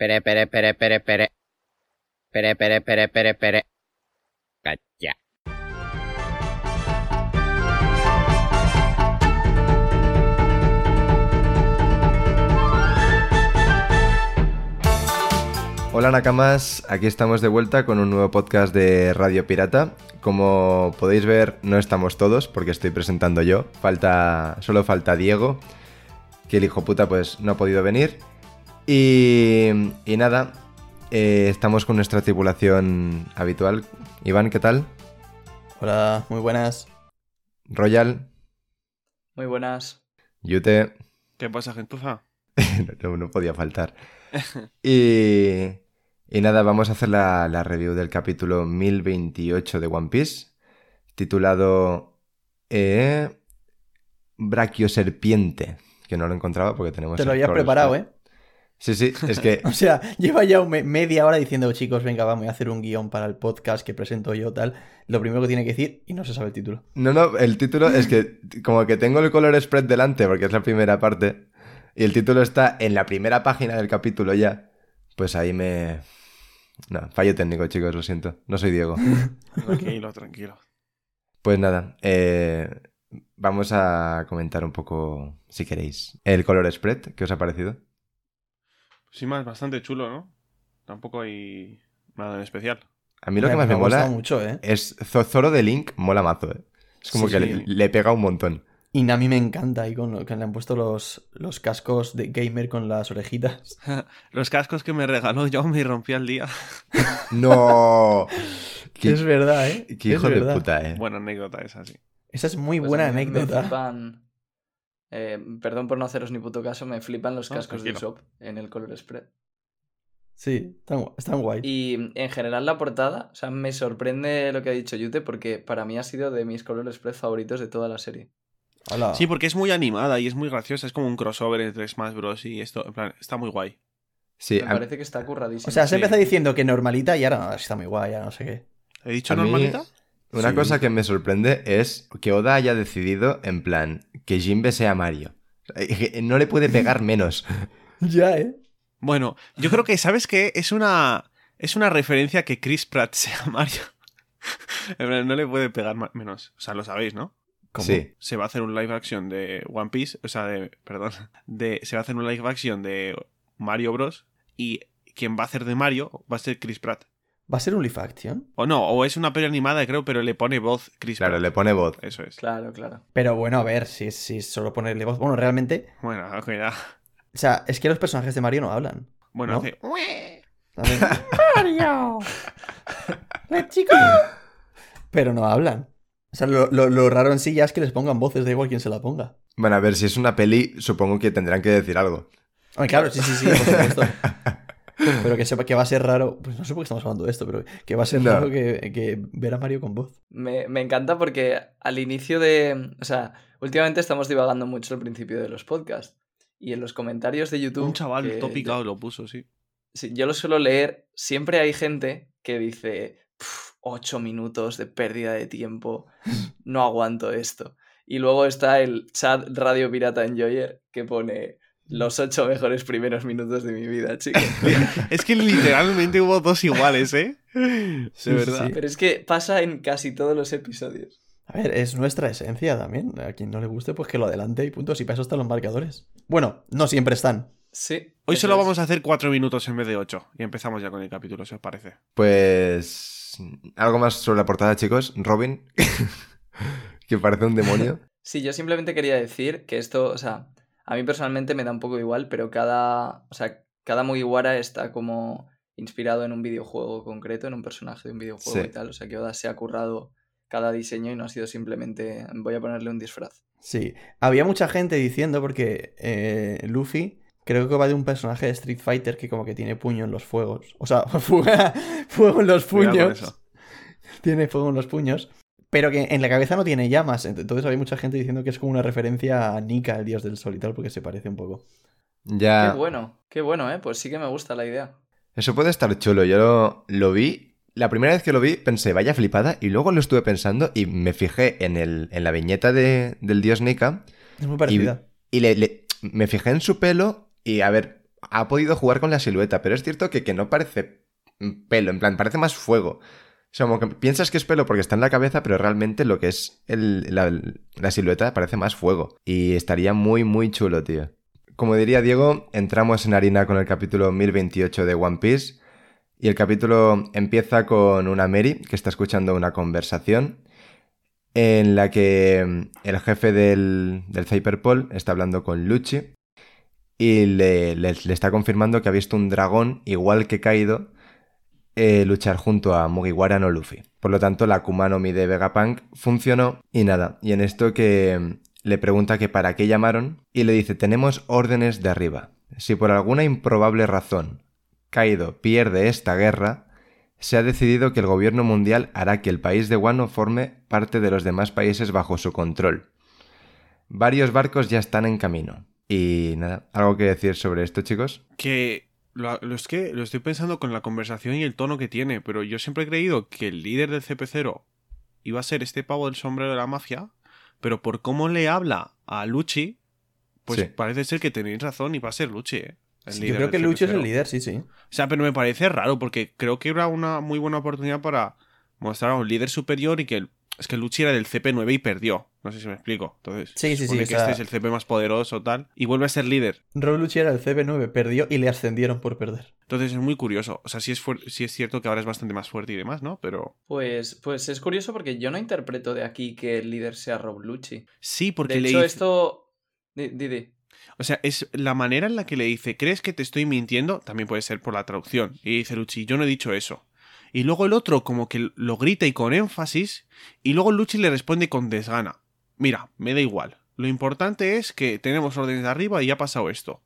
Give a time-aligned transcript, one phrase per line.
[0.00, 1.28] Pere, pere, pere, pere, pere.
[2.32, 3.62] Pere, pere, pere, pere, pere.
[4.64, 5.12] Cacha.
[15.92, 19.92] Hola Nakamas, aquí estamos de vuelta con un nuevo podcast de Radio Pirata.
[20.22, 23.66] Como podéis ver, no estamos todos porque estoy presentando yo.
[23.82, 25.60] Falta, solo falta Diego,
[26.48, 28.29] que el hijo puta pues no ha podido venir.
[28.92, 29.70] Y,
[30.04, 30.52] y nada,
[31.12, 33.84] eh, estamos con nuestra tripulación habitual.
[34.24, 34.84] Iván, ¿qué tal?
[35.80, 36.88] Hola, muy buenas.
[37.66, 38.28] Royal,
[39.36, 40.02] Muy buenas.
[40.42, 40.92] Yute,
[41.36, 42.24] ¿Qué pasa, gentuza?
[43.04, 43.94] no, no podía faltar.
[44.82, 45.68] Y,
[46.28, 50.48] y nada, vamos a hacer la, la review del capítulo 1028 de One Piece,
[51.14, 52.18] titulado
[52.68, 53.38] eh,
[54.36, 55.76] Brachioserpiente,
[56.08, 57.18] que no lo encontraba porque tenemos...
[57.18, 57.94] Te lo habías preparado.
[57.94, 58.08] ¿eh?
[58.80, 59.60] Sí, sí, es que...
[59.64, 63.10] O sea, lleva ya me- media hora diciendo, chicos, venga, vamos a hacer un guion
[63.10, 64.74] para el podcast que presento yo, tal.
[65.06, 66.82] Lo primero que tiene que decir y no se sabe el título.
[66.94, 70.52] No, no, el título es que como que tengo el color spread delante porque es
[70.52, 71.48] la primera parte
[71.94, 74.70] y el título está en la primera página del capítulo ya,
[75.16, 76.00] pues ahí me...
[76.88, 78.36] No, fallo técnico, chicos, lo siento.
[78.46, 78.96] No soy Diego.
[79.66, 80.56] Tranquilo, tranquilo.
[81.42, 82.68] Pues nada, eh,
[83.36, 87.76] vamos a comentar un poco, si queréis, el color spread, ¿qué os ha parecido?
[89.10, 90.32] Sí, más bastante chulo, ¿no?
[90.84, 91.80] Tampoco hay
[92.16, 92.80] nada en especial.
[93.22, 94.60] A mí lo que más me, ha gustado mola mucho, ¿eh?
[94.62, 96.64] es Zo- Zoro de Link, mola mazo, ¿eh?
[97.02, 97.40] Es como Sí, que sí.
[97.40, 98.64] Le, le pega un montón.
[98.92, 102.28] Y Nami me encanta ahí con lo que le han puesto los, los cascos de
[102.28, 103.78] gamer con las orejitas.
[104.32, 106.48] Los cascos que me regaló yo me rompí al día.
[107.30, 108.26] ¡No!
[108.94, 109.86] Qué, Es verdad, ¿eh?
[109.98, 110.54] qué hijo Es de verdad.
[110.54, 110.94] puta, ¿eh?
[110.98, 111.94] Buena anécdota esa, sí.
[112.30, 113.62] Esa es muy Pues buena a mí Me anécdota.
[113.62, 114.28] flipan,
[115.10, 117.92] eh, perdón por no haceros ni puto caso, me flipan los cascos de.
[117.92, 119.24] Usopp en el color spread.
[120.34, 121.60] Sí, están, están guay.
[121.62, 125.58] Y en general la portada, o sea, me sorprende lo que ha dicho Yute porque
[125.58, 128.30] para mí ha sido de mis color spread favoritos de toda la serie.
[128.90, 129.14] Hola.
[129.14, 130.86] Sí, porque es muy animada y es muy graciosa.
[130.86, 132.46] Es como un crossover entre Smash Bros.
[132.46, 132.86] y esto.
[132.86, 133.78] En plan, está muy guay.
[134.38, 135.68] Sí, Me a- parece que está curradísimo.
[135.68, 135.94] O sea, se sí.
[135.96, 138.64] empieza diciendo que normalita y ahora no, está muy guay, ya no sé qué.
[139.04, 139.82] ¿He dicho A mí- normalita?
[140.32, 140.54] Una Sí.
[140.54, 145.34] cosa que me sorprende es que Oda haya decidido, en plan, que Jinbe sea Mario.
[146.22, 147.44] No le puede pegar menos.
[148.00, 148.54] Ya, ¿eh?
[149.00, 150.52] Bueno, yo creo que, ¿sabes qué?
[150.54, 151.24] Es una.
[151.58, 153.82] Es una referencia que Chris Pratt sea Mario.
[154.98, 156.52] No le puede pegar menos.
[156.56, 157.34] O sea, lo sabéis, ¿no?
[157.72, 157.86] ¿Cómo?
[157.86, 158.14] Sí.
[158.18, 161.12] se va a hacer un live action de One Piece, o sea, de, perdón,
[161.46, 163.14] de, se va a hacer un live action de
[163.58, 164.24] Mario Bros.
[164.56, 164.80] Y
[165.14, 167.04] quien va a hacer de Mario va a ser Chris Pratt.
[167.52, 168.46] ¿Va a ser un live action?
[168.54, 171.42] O no, o es una peli animada, creo, pero le pone voz Chris Claro, Pratt.
[171.42, 171.96] le pone voz.
[172.02, 172.36] Eso es.
[172.36, 173.00] Claro, claro.
[173.12, 175.18] Pero bueno, a ver, si, si solo ponerle voz.
[175.18, 175.88] Bueno, realmente.
[176.02, 176.74] Bueno, cuidado.
[177.34, 179.08] O sea, es que los personajes de Mario no hablan.
[179.32, 179.58] Bueno, ¿No?
[179.60, 179.78] hace...
[181.56, 182.18] ¡Mario!
[183.48, 183.96] ¡Let's go!
[185.10, 185.88] Pero no hablan.
[186.32, 188.50] O sea, lo, lo- lo raro en sí ya es que les pongan voces, da
[188.52, 189.36] igual quién se la ponga.
[189.56, 192.30] Bueno, a ver, si es una peli, supongo que tendrán que decir algo.
[192.76, 194.02] Hombre, claro, sí, sí, sí, por supuesto.
[195.22, 196.38] Pero que sepa que va a ser raro.
[196.42, 198.30] Pues no sé por qué estamos hablando de esto, pero que va a ser No.
[198.32, 200.20] raro que, que ver a Mario con voz.
[200.30, 202.92] Me, me encanta porque al inicio de.
[203.00, 206.16] O sea, últimamente estamos divagando mucho al principio de los podcasts.
[206.58, 207.84] Y en los comentarios de YouTube.
[207.84, 209.46] Un chaval que todo yo- picado lo puso, sí.
[209.94, 211.08] sí, yo lo suelo leer.
[211.14, 213.18] Siempre hay gente que dice.
[213.38, 216.06] "Pf, Ocho minutos de pérdida de tiempo.
[216.64, 217.76] No aguanto esto.
[218.06, 221.56] Y luego está el chat Radio Pirata Enjoyer que pone.
[221.90, 224.42] Los ocho mejores primeros minutos de mi vida, chicos.
[225.10, 227.36] Es que literalmente hubo dos iguales, ¿eh?
[227.52, 228.66] Sí, sí, verdad.
[228.66, 228.72] sí.
[228.72, 231.20] Pero es que pasa en casi todos los episodios.
[231.46, 233.12] A ver, es nuestra esencia también.
[233.20, 234.94] A quien no le guste, pues que lo adelante y punto.
[234.94, 236.06] Si para eso están los marcadores.
[236.28, 237.48] Bueno, no siempre están.
[237.72, 238.14] Sí.
[238.26, 238.58] Hoy solo es.
[238.58, 240.28] vamos a hacer cuatro minutos en vez de ocho.
[240.38, 241.94] Y empezamos ya con el capítulo, si os parece.
[242.14, 243.36] Pues...
[243.74, 245.12] Algo más sobre la portada, chicos.
[245.16, 245.66] Robin,
[247.08, 247.98] que parece un demonio.
[248.22, 250.48] Sí, yo simplemente quería decir que esto, o sea,
[250.86, 254.92] a mí personalmente me da un poco igual, pero cada, o sea, cada Mugiwara está
[254.92, 258.66] como inspirado en un videojuego concreto, en un personaje de un videojuego Sí.
[258.66, 260.12] y tal, o sea, que Oda se ha currado
[260.48, 263.44] cada diseño y no ha sido simplemente voy a ponerle un disfraz.
[263.60, 263.94] Sí.
[264.20, 268.78] Había mucha gente diciendo, porque eh, Luffy creo que va de un personaje de Street
[268.80, 270.74] Fighter que como que tiene puño en los fuegos.
[270.78, 271.02] O sea,
[272.08, 273.40] fuego en los puños.
[274.22, 275.30] Tiene fuego en los puños.
[275.70, 277.24] Pero que en la cabeza no tiene llamas.
[277.24, 280.36] Entonces había mucha gente diciendo que es como una referencia a Nika, el dios del
[280.36, 281.64] sol y tal, porque se parece un poco.
[282.24, 282.70] Ya...
[282.72, 283.78] Qué bueno, qué bueno, ¿eh?
[283.78, 284.96] Pues sí que me gusta la idea.
[285.36, 286.24] Eso puede estar chulo.
[286.24, 287.56] Yo lo, lo vi.
[287.74, 289.56] La primera vez que lo vi pensé, vaya flipada.
[289.60, 293.40] Y luego lo estuve pensando y me fijé en, el, en la viñeta de- del
[293.40, 294.04] dios Nika.
[294.40, 295.02] Es muy Y, parecida.
[295.30, 297.28] y le, le- me fijé en su pelo.
[297.44, 300.50] Y a ver, ha podido jugar con la silueta, pero es cierto que, que no
[300.50, 301.06] parece
[301.68, 303.00] pelo, en plan, parece más fuego.
[303.52, 306.04] O sea, como que piensas que es pelo porque está en la cabeza, pero realmente
[306.04, 307.32] lo que es la,
[307.90, 309.16] silueta parece más fuego.
[309.24, 311.10] Y estaría muy, muy chulo, tío.
[311.56, 315.54] Como diría Diego, entramos en harina con el capítulo 1028 de One Piece.
[316.18, 320.38] Y el capítulo empieza con una Mary que está escuchando una conversación
[321.34, 326.12] en la que mm, el jefe del, del Cyberpol está hablando con Lucci
[326.98, 330.92] y le, le- le está confirmando que ha visto un dragón igual que Kaido
[331.76, 333.82] eh, luchar junto a Mugiwara no Luffy.
[334.00, 337.18] Por lo tanto, la Akuma no Mi de Vegapunk funcionó y nada.
[337.22, 341.24] Y en esto que mm, le pregunta que para qué llamaron y le dice tenemos
[341.26, 342.30] órdenes de arriba.
[342.58, 344.42] Si por alguna improbable razón
[344.90, 346.66] Kaido pierde esta guerra,
[347.20, 351.00] se ha decidido que el gobierno mundial hará que el país de Wano forme parte
[351.00, 352.90] de los demás países bajo su control.
[353.88, 355.66] Varios barcos ya están en camino.
[355.88, 358.24] Y nada, ¿algo que decir sobre esto, chicos?
[358.36, 361.88] Que lo, lo es que lo estoy pensando con la conversación y el tono que
[361.88, 364.62] tiene, pero yo siempre he creído que el líder del CP0
[365.24, 367.10] iba a ser este pavo del sombrero de la mafia,
[367.60, 369.78] pero por cómo le habla a Lucci,
[370.44, 370.66] pues Sí.
[370.74, 372.76] parece ser que tenéis razón y va a ser Lucci, ¿eh?
[373.06, 374.02] Sí, yo creo que del Lucho es el CP0.
[374.04, 374.56] líder, sí, sí.
[374.56, 378.36] O sea, pero me parece raro porque creo que era una muy buena oportunidad para
[378.78, 381.78] mostrar a un líder superior y que el- es que Lucci era del CP9 y
[381.78, 382.28] perdió.
[382.42, 383.14] No sé si me explico.
[383.18, 385.68] Entonces, Sí, sí, supone sí, que o sea- este es el CP más poderoso tal
[385.74, 386.62] y vuelve a ser líder.
[386.74, 389.52] Rob Lucci era el CP9, perdió y le ascendieron por perder.
[389.62, 390.60] Entonces es muy curioso.
[390.64, 393.02] O sea, sí es, sí es cierto que ahora es bastante más fuerte y demás,
[393.02, 393.18] ¿no?
[393.20, 397.18] Pero Pues, pues es curioso porque yo no interpreto de aquí que el líder sea
[397.18, 397.84] Rob Lucci.
[398.00, 398.86] sí, porque de le hecho, dice...
[398.86, 399.52] esto.
[399.94, 400.52] Di, di, di.
[400.98, 404.00] O sea, es la manera en la que le dice, ¿crees que te estoy mintiendo?
[404.00, 405.38] También puede ser por la traducción.
[405.42, 406.86] Y dice Lucci, yo no he dicho eso.
[407.32, 410.06] Y luego el otro como que lo grita y con énfasis,
[410.42, 412.19] y luego Lucci le responde con desgana.
[412.60, 413.56] Mira, me da igual.
[413.76, 416.82] Lo importante es que tenemos órdenes de arriba y ha pasado esto.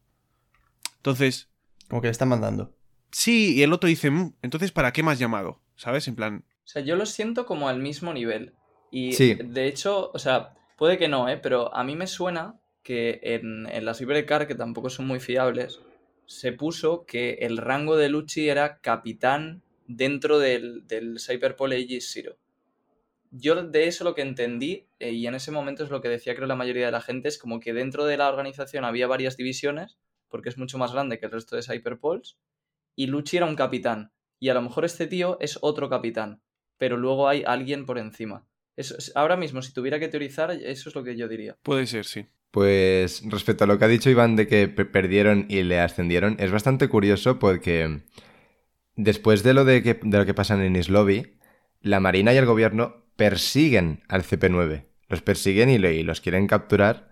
[0.99, 1.49] Entonces,
[1.89, 2.73] Como que le están mandando.
[3.11, 5.61] sí, y el otro dice, "Mm, entonces ¿para qué me has llamado?
[5.77, 6.07] ¿Sabes?
[6.09, 8.55] En plan, O sea, yo lo siento como al mismo nivel.
[8.91, 9.35] Y Sí.
[9.35, 11.37] de hecho, o sea, puede que no, ¿eh?
[11.37, 15.81] Pero a mí me suena que en, en las Ibercar, que tampoco son muy fiables,
[16.27, 22.37] se puso que el rango de Lucci era capitán dentro del, del Cyberpol Aegis Zero.
[23.37, 26.37] Yo de eso lo que entendí, eh, y en ese momento es lo que decía
[26.37, 29.37] creo la mayoría de la gente, es como que dentro de la organización había varias
[29.37, 29.99] divisiones,
[30.29, 32.39] porque es mucho más grande que el resto de Cyberpols,
[32.95, 34.13] y Lucci era un capitán.
[34.39, 36.43] Y a lo mejor este tío es otro capitán,
[36.79, 38.47] pero luego hay alguien por encima.
[38.77, 41.57] Eso es- ahora mismo, si tuviera que teorizar, eso es lo que yo diría.
[41.63, 42.27] puede ser, sí.
[42.53, 46.37] Pues respecto a lo que ha dicho Iván de que pe- perdieron y le ascendieron,
[46.39, 48.03] es bastante curioso porque
[48.95, 51.37] después de lo de, que, de lo que pasa en Lobby,
[51.81, 54.85] la Marina y el gobierno persiguen al CP9.
[55.09, 57.09] Los persiguen y, lo- y los quieren capturar.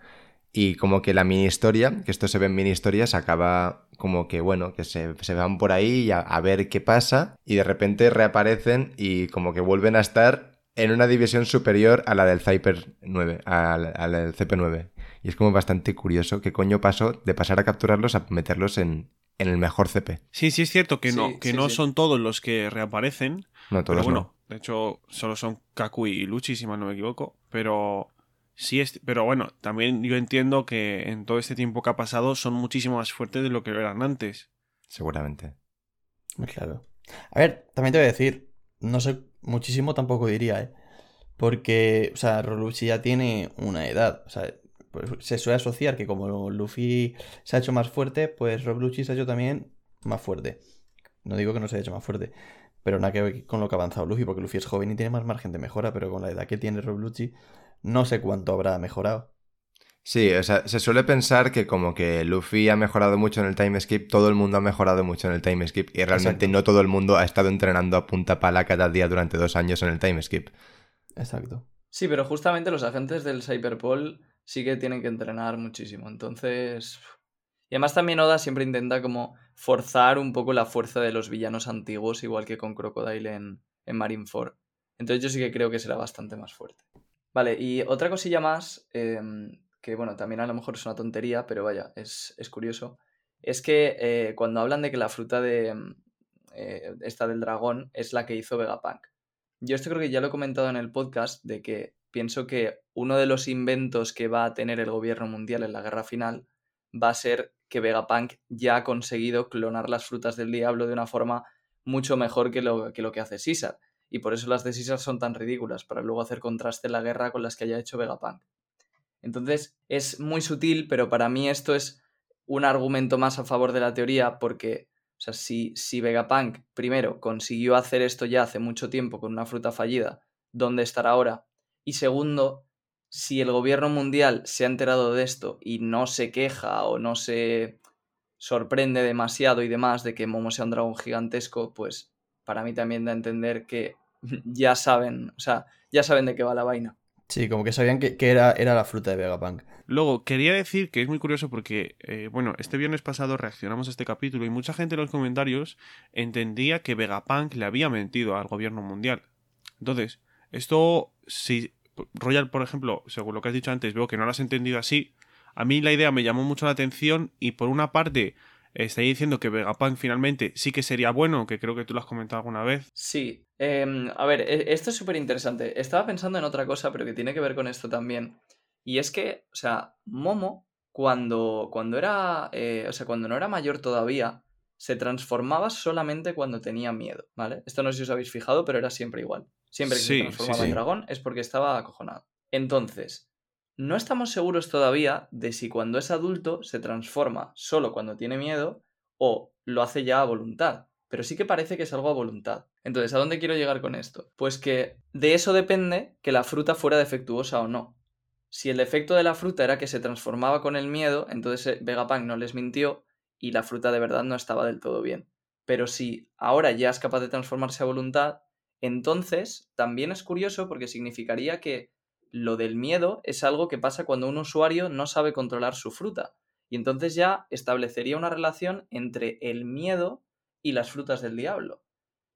[0.55, 4.29] Y como que la mini historia, que esto se ve en mini historias, acaba como
[4.29, 7.37] que, bueno, que se, se van por ahí y a, a ver qué pasa.
[7.47, 12.15] Y de repente reaparecen y como que vuelven a estar en una división superior a
[12.15, 14.91] la del Cyper 9, a la, a la del CP9.
[15.23, 19.11] Y es como bastante curioso qué coño pasó de pasar a capturarlos a meterlos en,
[19.39, 20.21] en el mejor CP.
[20.33, 21.77] Sí, sí es cierto que Sí, no, que sí, no sí.
[21.77, 24.35] son todos los que reaparecen, No, todos Pero bueno, no.
[24.53, 27.37] De hecho, solo son Kaku y Lucci, si mal no me equivoco.
[27.51, 28.09] Pero
[28.55, 29.01] sí es.
[29.05, 32.97] Pero bueno, también yo entiendo que en todo este tiempo que ha pasado son muchísimo
[32.97, 34.51] más fuertes de lo que eran antes.
[34.89, 35.55] Seguramente.
[36.37, 36.87] Muy Claro.
[37.31, 40.73] A ver, también te voy a decir, no sé, muchísimo tampoco diría, ¿eh?
[41.37, 44.23] Porque, o sea, Luffy ya tiene una edad.
[44.27, 44.55] O sea,
[44.91, 49.05] pues se suele asociar que como Luffy se ha hecho más fuerte, pues Rob Lucci
[49.05, 49.73] se ha hecho también
[50.05, 50.61] más fuerte.
[51.25, 52.33] No digo que no se haya hecho más fuerte,
[52.83, 54.97] pero nada que ver con lo que ha avanzado Luffy, porque Luffy es joven y
[54.97, 57.33] tiene más margen de mejora, pero con la edad que tiene Rob Lucci,
[57.83, 59.33] no sé cuánto habrá mejorado.
[60.05, 63.55] Sí, o sea, se suele pensar que como que Luffy ha mejorado mucho en el
[63.55, 66.49] time skip, todo el mundo ha mejorado mucho en el time skip y realmente Exacto.
[66.49, 69.81] no todo el mundo ha estado entrenando a punta pala cada día durante dos años
[69.83, 70.49] en el time skip.
[71.15, 71.69] Exacto.
[71.89, 76.09] Sí, pero justamente los agentes del Cyberpol sí que tienen que entrenar muchísimo.
[76.09, 76.99] Entonces.
[77.73, 81.69] Y además también Oda siempre intenta como forzar un poco la fuerza de los villanos
[81.69, 84.53] antiguos, igual que con Crocodile en, en Marineford.
[84.99, 86.85] Entonces yo sí que creo que será bastante más fuerte.
[87.33, 91.47] Vale, y otra cosilla más, em, que bueno, también a lo mejor es una tontería,
[91.47, 92.99] pero vaya, es, es curioso,
[93.41, 95.75] es que eh, cuando hablan de que la fruta de
[96.55, 99.07] eh, esta del dragón es la que hizo Vegapunk.
[99.61, 102.81] Yo esto creo que ya lo he comentado en el podcast, de que pienso que
[102.93, 106.47] uno de los inventos que va a tener el gobierno mundial en la guerra final
[106.95, 111.07] va a ser que Vegapunk ya ha conseguido clonar las frutas del diablo de una
[111.07, 111.45] forma
[111.87, 113.79] mucho mejor que lo que, hace Caesar.
[114.11, 117.01] Y por eso las de Caesar son tan ridículas, para luego hacer contraste en la
[117.01, 118.43] guerra con las que haya hecho Vegapunk.
[119.23, 122.03] Entonces es muy sutil, pero para mí esto es
[122.45, 127.21] un argumento más a favor de la teoría porque, o sea, si, si Vegapunk, primero,
[127.21, 130.21] consiguió hacer esto ya hace mucho tiempo con una fruta fallida,
[130.53, 131.47] ¿dónde estará ahora?
[131.87, 132.67] Y segundo,
[133.15, 137.15] si el gobierno mundial se ha enterado de esto y no se queja o no
[137.15, 137.79] se
[138.39, 142.11] sorprende demasiado y demás de que Momo sea un dragón gigantesco, pues
[142.45, 143.97] para mí también da a entender que
[144.47, 146.97] ya saben, o sea, ya saben de qué va la vaina.
[147.29, 149.63] Sí, como que sabían que, que era, era la fruta de Vegapunk.
[149.87, 153.91] Luego, quería decir que es muy curioso porque, eh, bueno, este viernes pasado reaccionamos a
[153.91, 155.77] este capítulo y mucha gente en los comentarios
[156.15, 159.23] entendía que Vegapunk le había mentido al gobierno mundial.
[159.81, 160.19] Entonces,
[160.51, 161.75] esto, si
[162.15, 164.79] Royal, por ejemplo, según lo que has dicho antes, veo que no lo has entendido
[164.79, 165.15] así,
[165.55, 168.35] a mí la idea me llamó mucho la atención y por una parte
[168.75, 172.07] estáis diciendo que Vegapunk finalmente sí que sería bueno, que creo que tú lo has
[172.07, 172.91] comentado alguna vez.
[172.95, 175.79] Sí, em, a ver, e- esto es súper interesante.
[175.81, 178.39] Estaba pensando en otra cosa, pero que tiene que ver con esto también.
[178.85, 183.49] Y es que, o sea, Momo, cuando, cuando era, eh, o sea, cuando no era
[183.49, 184.43] mayor todavía,
[184.83, 187.63] se transformaba solamente cuando tenía miedo, ¿vale?
[187.67, 189.47] Esto no sé si os habéis fijado, pero era siempre igual.
[189.71, 190.65] Siempre que Sí, se transformaba sí.
[190.65, 192.27] en dragón es porque estaba acojonado.
[192.51, 193.31] Entonces,
[193.77, 198.85] no estamos seguros todavía de si cuando es adulto se transforma solo cuando tiene miedo
[199.19, 200.89] o lo hace ya a voluntad.
[201.07, 202.67] Pero sí que parece que es algo a voluntad.
[202.83, 204.33] Entonces, ¿a dónde quiero llegar con esto?
[204.35, 207.97] Pues que de eso depende que la fruta fuera defectuosa o no.
[208.49, 211.79] Si el defecto de la fruta era que se transformaba con el miedo, entonces eh,
[211.81, 213.05] Vegapunk no les mintió
[213.43, 215.29] y la fruta de verdad no estaba del todo bien.
[215.65, 218.43] Pero si ahora ya es capaz de transformarse a voluntad,
[218.81, 221.93] entonces también es curioso porque significaría que
[222.31, 226.37] lo del miedo es algo que pasa cuando un usuario no sabe controlar su fruta.
[226.71, 230.23] Y entonces ya establecería una relación entre el miedo
[230.63, 231.83] y las frutas del diablo.